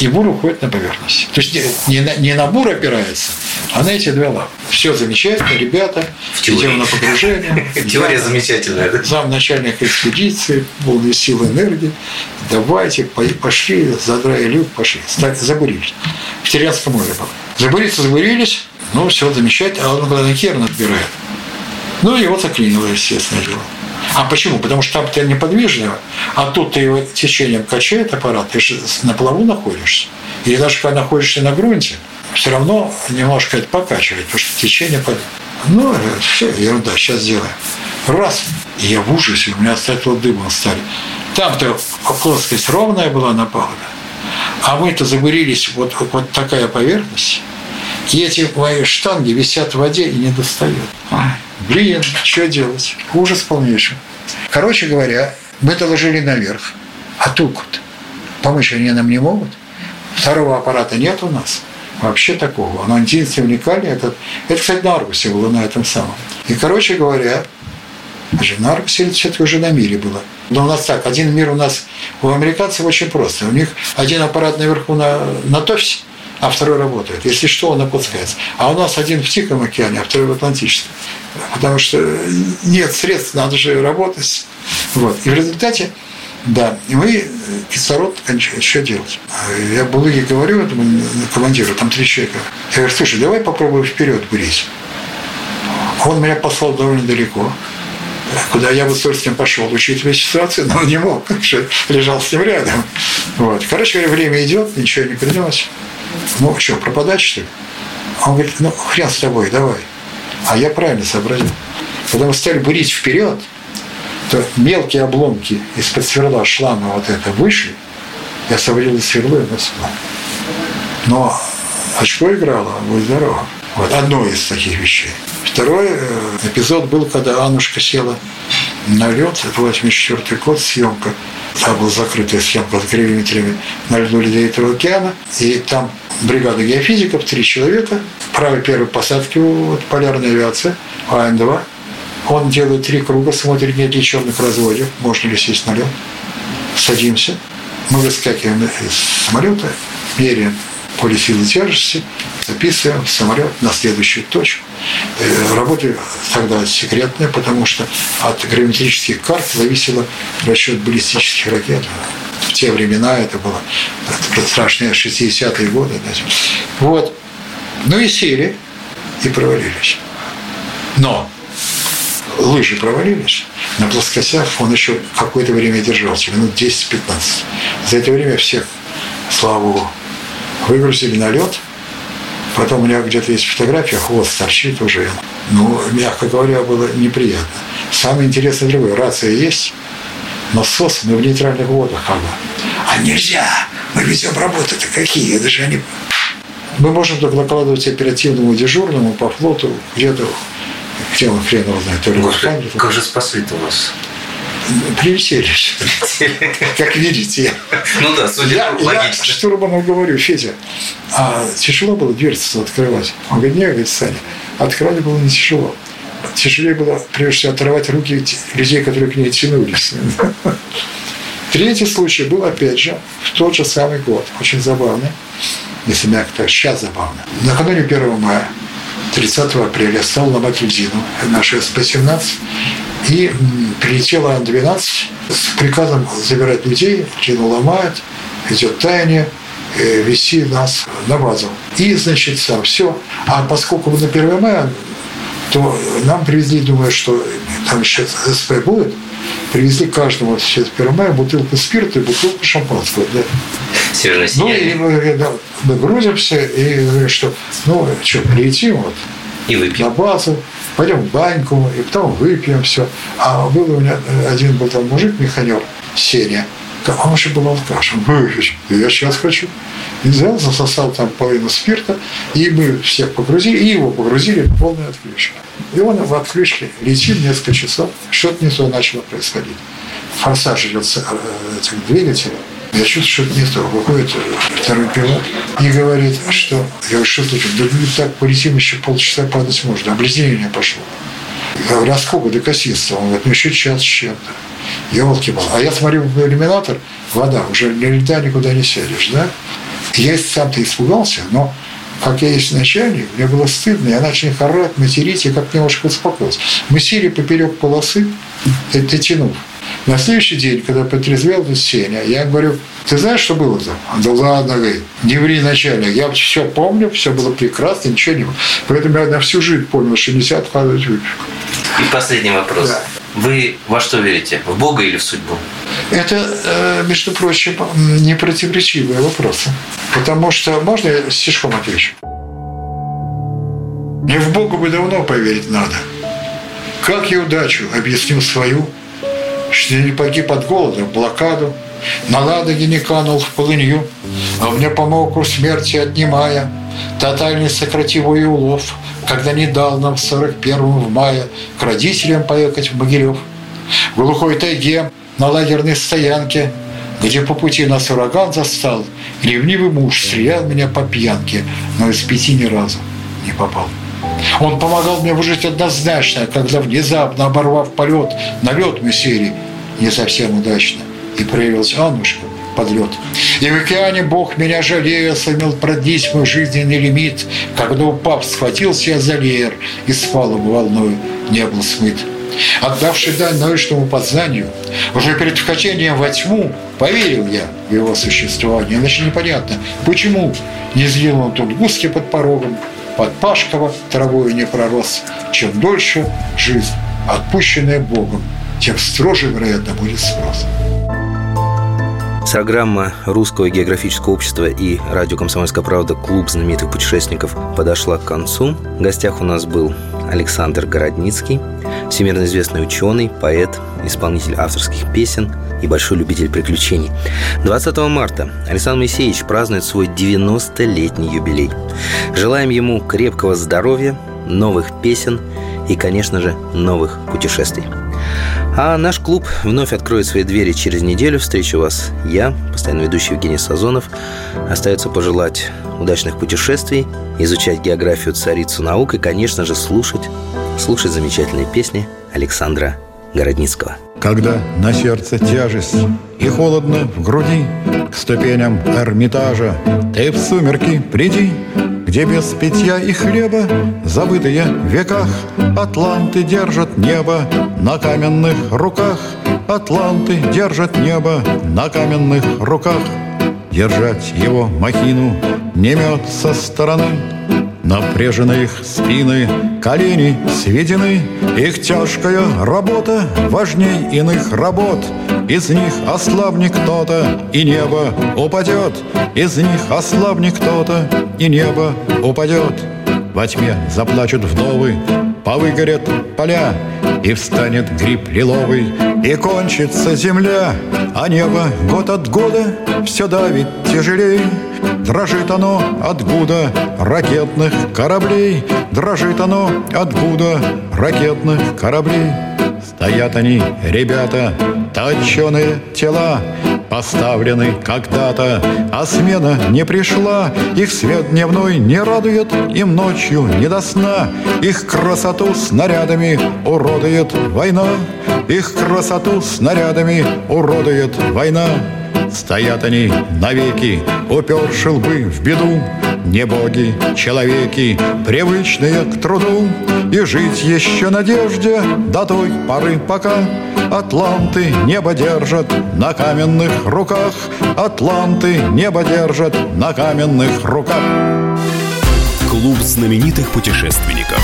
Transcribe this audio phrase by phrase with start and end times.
[0.00, 1.28] и бур уходит на поверхность.
[1.32, 3.32] То есть не, на, не на бур опирается,
[3.72, 4.50] а на эти две лапы.
[4.70, 6.04] Все замечательно, ребята,
[6.42, 7.66] идем на погружение.
[7.90, 9.02] Теория замечательная?
[9.02, 11.92] Зам начальник экспедиции, полные силы энергии.
[12.50, 15.00] Давайте, пошли, задрали люк, пошли.
[15.40, 15.94] Забурились.
[16.42, 17.28] В Терянском море было.
[17.56, 21.06] Забуриться забурились, ну, все замечательно, а он главное керн отбирает.
[22.02, 23.60] Ну, его заклинило, естественно, дело.
[24.14, 24.58] А почему?
[24.58, 25.98] Потому что там ты неподвижно,
[26.34, 30.08] а тут ты его течением качает аппарат, ты же на плаву находишься.
[30.44, 31.96] Или даже когда находишься на грунте,
[32.34, 35.18] все равно немножко это покачивает, потому что течение под...
[35.68, 37.52] Ну, все, ерунда, сейчас сделаем.
[38.06, 38.44] Раз,
[38.78, 40.80] и я в ужасе, у меня остаток дымом стали.
[41.34, 41.78] Там-то
[42.22, 43.72] плоскость ровная была на палубе,
[44.62, 47.40] а мы-то забурились, вот, вот такая поверхность,
[48.12, 50.76] и эти мои штанги висят в воде и не достают.
[51.68, 52.96] Блин, что делать?
[53.14, 53.96] Ужас полнейший.
[54.50, 56.74] Короче говоря, мы доложили наверх.
[57.18, 57.58] А тут
[58.42, 59.48] помочь они нам не могут.
[60.14, 61.62] Второго аппарата нет у нас.
[62.02, 62.82] Вообще такого.
[62.82, 63.90] Он единственный уникальный.
[63.90, 64.14] Это,
[64.48, 66.14] это, кстати, на Аргусе было на этом самом.
[66.48, 67.44] И, короче говоря,
[68.40, 70.20] же на Аргусе все-таки уже на мире было.
[70.50, 71.86] Но у нас так, один мир у нас,
[72.20, 73.46] у американцев очень просто.
[73.46, 76.00] У них один аппарат наверху на, на ТОФСе,
[76.44, 77.24] а второй работает.
[77.24, 78.36] Если что, он опускается.
[78.58, 80.92] А у нас один в Тихом океане, а второй в Атлантическом.
[81.54, 81.98] Потому что
[82.64, 84.46] нет средств, надо же работать.
[84.94, 85.16] Вот.
[85.24, 85.90] И в результате,
[86.44, 87.30] да, и мы
[87.70, 88.18] кислород,
[88.60, 89.18] что делать?
[89.72, 92.38] Я Булыге говорю этому командиру, там три человека.
[92.72, 94.66] Я говорю, слушай, давай попробуем вперед бурить.
[96.04, 97.50] Он меня послал довольно далеко
[98.50, 102.32] куда я бы с удовольствием пошел, учитывая ситуацию, но не мог, потому что лежал с
[102.32, 102.82] ним рядом.
[103.38, 103.64] Вот.
[103.68, 105.68] Короче говоря, время идет, ничего не принес.
[106.40, 107.46] Ну, что, пропадать, что ли?
[108.26, 109.80] Он говорит, ну, хрен с тобой, давай.
[110.48, 111.48] А я правильно сообразил.
[112.10, 113.40] Когда мы стали бурить вперед,
[114.30, 117.74] то мелкие обломки из-под сверла шлама вот это вышли,
[118.50, 119.88] я освободил сверло и насыпал.
[121.06, 121.40] Но
[121.98, 123.38] очко играло, будь здоров.
[123.76, 125.10] Вот одно из таких вещей.
[125.44, 128.16] Второй э, эпизод был, когда Аннушка села
[128.88, 131.10] на лед, это 84 год, съемка.
[131.60, 133.56] Там была закрытая съемка с гравиметрами
[133.88, 135.14] на льду Ледовитого океана.
[135.40, 135.90] И там
[136.22, 138.00] бригада геофизиков, три человека.
[138.32, 140.76] Правой первой посадки вот, полярная авиация,
[141.10, 141.60] АН-2.
[142.28, 145.86] Он делает три круга, смотрит, нет ли черных разводов, можно ли сесть на лед.
[146.76, 147.36] Садимся.
[147.90, 148.94] Мы выскакиваем из
[149.26, 149.70] самолета,
[150.18, 150.56] меряем
[150.98, 152.02] поле силы тяжести,
[152.46, 154.64] записываем самолет на следующую точку.
[155.20, 155.94] Э, работа
[156.32, 157.86] тогда секретная, потому что
[158.22, 160.04] от гравиметрических карт зависело
[160.44, 161.82] расчет баллистических ракет.
[162.48, 163.60] В те времена это было
[164.46, 165.94] страшные 60-е годы.
[166.80, 167.16] Вот.
[167.86, 168.56] Ну и сели,
[169.22, 169.98] и провалились.
[170.96, 171.28] Но
[172.38, 173.46] лыжи провалились,
[173.78, 176.98] на плоскостях он еще какое-то время держался, минут 10-15.
[177.88, 178.66] За это время всех,
[179.30, 179.90] слава богу,
[180.68, 181.58] выгрузили на лед.
[182.56, 185.10] Потом у меня где-то есть фотография, хвост торчит уже.
[185.50, 187.46] Ну, мягко говоря, было неприятно.
[187.90, 188.94] Самое интересное другое.
[188.94, 189.74] Рация есть,
[190.52, 192.28] но СОС мы в нейтральных водах как бы.
[192.88, 193.44] А нельзя!
[193.94, 195.36] Мы ведем работы то какие?
[195.36, 195.80] Это же они...
[196.78, 200.26] Мы можем только накладывать оперативному дежурному по флоту где-то,
[201.14, 203.92] где он хрен его знает, то ли Господи, Как же спасли-то вас?
[205.00, 205.48] Прилетели.
[206.76, 207.52] Как видите.
[208.00, 209.24] Ну да, судя я, логично.
[209.24, 210.52] Я штурману говорю, Федя,
[211.12, 213.12] а тяжело было дверцу открывать?
[213.30, 214.14] Он говорит, нет, говорит, Саня,
[214.58, 215.74] открывать было не тяжело.
[216.34, 219.94] Тяжелее было, прежде всего, оторвать руки людей, которые к ней тянулись.
[221.52, 224.26] Третий случай был, опять же, в тот же самый год.
[224.40, 225.10] Очень забавный.
[225.86, 227.22] Если мягко так, сейчас забавно.
[227.42, 228.48] Накануне 1 мая
[229.14, 232.22] 30 апреля стал ломать льдину, наш СП-17,
[233.08, 233.30] и
[233.80, 234.80] прилетела Ан-12
[235.28, 238.02] с приказом забирать людей, льдину ломает,
[238.50, 239.28] идет таяние,
[239.78, 241.48] э, вести нас на базу.
[241.76, 242.96] И, значит, сам все.
[243.26, 244.70] А поскольку мы на 1 мая,
[245.52, 247.24] то нам привезли, думаю, что
[247.68, 248.92] там еще СП будет,
[249.52, 253.06] привезли каждому сейчас 1 мая бутылку спирта и бутылку шампанского.
[253.12, 253.20] Да.
[253.92, 255.30] Северное ну, и мы, да,
[255.62, 257.32] мы грузимся и говорим, что
[257.66, 258.94] ну что, прилетим вот
[259.46, 259.86] и выпьем.
[259.86, 260.36] на базу,
[260.76, 262.88] пойдем в баньку, и потом выпьем все.
[263.18, 263.98] А был у меня
[264.28, 265.62] один был там мужик, механер,
[265.94, 266.46] Сеня,
[266.86, 269.48] он вообще был алкаш, он выпить, я сейчас хочу.
[270.04, 271.98] И взял, засосал там половину спирта,
[272.34, 275.38] и мы всех погрузили, и его погрузили в полную отключку.
[275.72, 279.56] И он в отключке летит несколько часов, что-то не то начало происходить.
[280.20, 282.36] Форсаж идет э, этих двигателей,
[282.74, 284.10] я чувствую, что нет, выходит
[284.62, 285.22] второй пилот
[285.60, 286.66] и говорит, что...
[286.90, 287.56] Я что случилось?
[287.56, 289.92] Да ну так полетим еще полчаса падать можно.
[289.92, 290.82] Обледенение пошло.
[291.68, 292.96] Я говорю, а сколько до косинства?
[292.96, 294.96] Он говорит, ну еще час с чем-то.
[294.96, 295.44] Елки-пал.
[295.54, 296.78] А я смотрю в иллюминатор,
[297.12, 299.28] вода, уже ни льда никуда не сядешь, да?
[299.94, 301.54] Я сам-то испугался, но
[302.02, 306.40] как я есть начальник, мне было стыдно, я начал орать, материть, и как немножко успокоился.
[306.70, 308.08] Мы сели поперек полосы,
[308.72, 309.36] дотянув.
[309.86, 312.58] На следующий день, когда потрезвел Сеня, я говорю,
[312.88, 313.76] ты знаешь, что было там?
[314.02, 315.94] Да ладно, говорит, не ври, начальник.
[315.94, 318.34] Я все помню, все было прекрасно, ничего не было.
[318.66, 321.24] Поэтому я на всю жизнь понял, что нельзя откладывать выпивку.
[321.80, 322.68] И последний вопрос.
[322.70, 322.82] Да.
[323.14, 324.40] Вы во что верите?
[324.46, 325.36] В Бога или в судьбу?
[325.90, 327.54] Это, э, между прочим,
[328.00, 329.50] не противоречивые вопросы.
[329.94, 331.92] Потому что, можно я стишком отвечу?
[334.04, 335.76] Мне в Бога бы давно поверить надо.
[336.82, 338.68] Как я удачу объяснил свою,
[339.54, 341.52] что не погиб от голода в блокаду,
[342.08, 343.86] на Ладоге не канул в полынью,
[344.40, 346.50] а мне помог у смерти отнимая,
[347.00, 348.74] тотальный сокративой улов,
[349.06, 351.26] когда не дал нам в 41-м в мае
[351.58, 353.18] к родителям поехать в Могилев.
[353.94, 356.52] В глухой тайге на лагерной стоянке,
[357.02, 358.84] где по пути нас ураган застал,
[359.22, 361.44] ревнивый муж стрелял меня по пьянке,
[361.78, 362.78] но из пяти ни разу
[363.24, 363.68] не попал.
[364.40, 368.10] Он помогал мне выжить однозначно, когда внезапно, оборвав полет,
[368.42, 369.32] на лед мы сели
[369.80, 370.82] не совсем удачно,
[371.18, 372.26] и проявился Аннушка
[372.56, 372.90] под лед.
[373.40, 377.26] И в океане Бог меня жалея сумел продлить мой жизненный лимит,
[377.56, 379.54] когда упав, схватился я за леер
[379.86, 380.96] и с палубы волною
[381.30, 381.96] не был смыт.
[382.60, 384.48] Отдавший дань научному познанию,
[384.94, 388.78] уже перед вхождением во тьму поверил я в его существование.
[388.78, 389.56] Иначе непонятно,
[389.86, 390.34] почему
[390.74, 392.56] не сделал он тут гуски под порогом,
[392.96, 395.02] под Пашкова травою не пророс.
[395.32, 396.72] Чем дольше жизнь,
[397.08, 398.22] отпущенная Богом,
[398.60, 400.46] тем строже, вероятно, будет спрос.
[402.32, 408.54] Программа Русского географического общества и радио «Комсомольская правда» «Клуб знаменитых путешественников» подошла к концу.
[408.54, 409.72] В гостях у нас был
[410.10, 411.38] Александр Городницкий,
[411.90, 415.32] всемирно известный ученый, поэт, исполнитель авторских песен
[415.64, 416.90] и большой любитель приключений.
[417.44, 421.50] 20 марта Александр Моисеевич празднует свой 90-летний юбилей.
[422.14, 425.20] Желаем ему крепкого здоровья, новых песен
[425.68, 427.64] и, конечно же, новых путешествий.
[428.56, 431.18] А наш клуб вновь откроет свои двери через неделю.
[431.18, 433.88] Встречу вас я, постоянно ведущий Евгений Сазонов.
[434.48, 435.50] Остается пожелать
[435.80, 436.86] удачных путешествий,
[437.18, 440.08] изучать географию царицу наук и, конечно же, слушать,
[440.58, 442.76] слушать замечательные песни Александра
[443.14, 443.76] Городницкого.
[444.04, 445.76] Когда на сердце тяжесть
[446.18, 447.46] и холодно в груди,
[447.90, 449.56] К ступеням Эрмитажа
[449.94, 451.32] ты в сумерки приди,
[451.86, 453.44] где без питья и хлеба,
[453.82, 455.08] забытые в веках,
[455.56, 457.22] Атланты держат небо
[457.58, 458.98] на каменных руках,
[459.48, 462.82] Атланты держат небо на каменных руках.
[463.50, 465.16] Держать его махину
[465.54, 466.90] не мед со стороны,
[467.74, 469.28] Напряжены их спины,
[469.60, 471.02] колени сведены,
[471.36, 474.78] Их тяжкая работа важней иных работ.
[475.28, 478.80] Из них ослабнет кто-то, и небо упадет,
[479.16, 482.62] Из них ослабнет кто-то, и небо упадет.
[483.12, 484.76] Во тьме заплачут вдовы,
[485.24, 486.54] повыгорят поля,
[487.02, 488.72] И встанет гриб лиловый,
[489.02, 490.54] и кончится земля,
[490.94, 492.54] А небо год от года
[492.86, 494.20] все давит тяжелей.
[494.84, 500.38] Дрожит оно от гуда ракетных кораблей, Дрожит оно от гуда
[500.72, 502.12] ракетных кораблей.
[502.66, 504.32] Стоят они, ребята,
[504.74, 506.20] точеные тела,
[506.68, 508.42] Поставлены когда-то,
[508.72, 514.08] а смена не пришла, Их свет дневной не радует, им ночью не до сна,
[514.42, 517.68] Их красоту снарядами уродует война,
[518.28, 521.46] Их красоту снарядами уродует война.
[522.12, 525.60] Стоят они навеки, уперши лбы в беду,
[526.04, 529.48] Не боги, человеки, привычные к труду,
[529.92, 533.12] И жить еще надежде до той поры, пока
[533.70, 535.46] Атланты небо держат
[535.76, 537.12] на каменных руках,
[537.56, 540.82] Атланты небо держат на каменных руках.
[542.30, 544.23] Клуб знаменитых путешественников.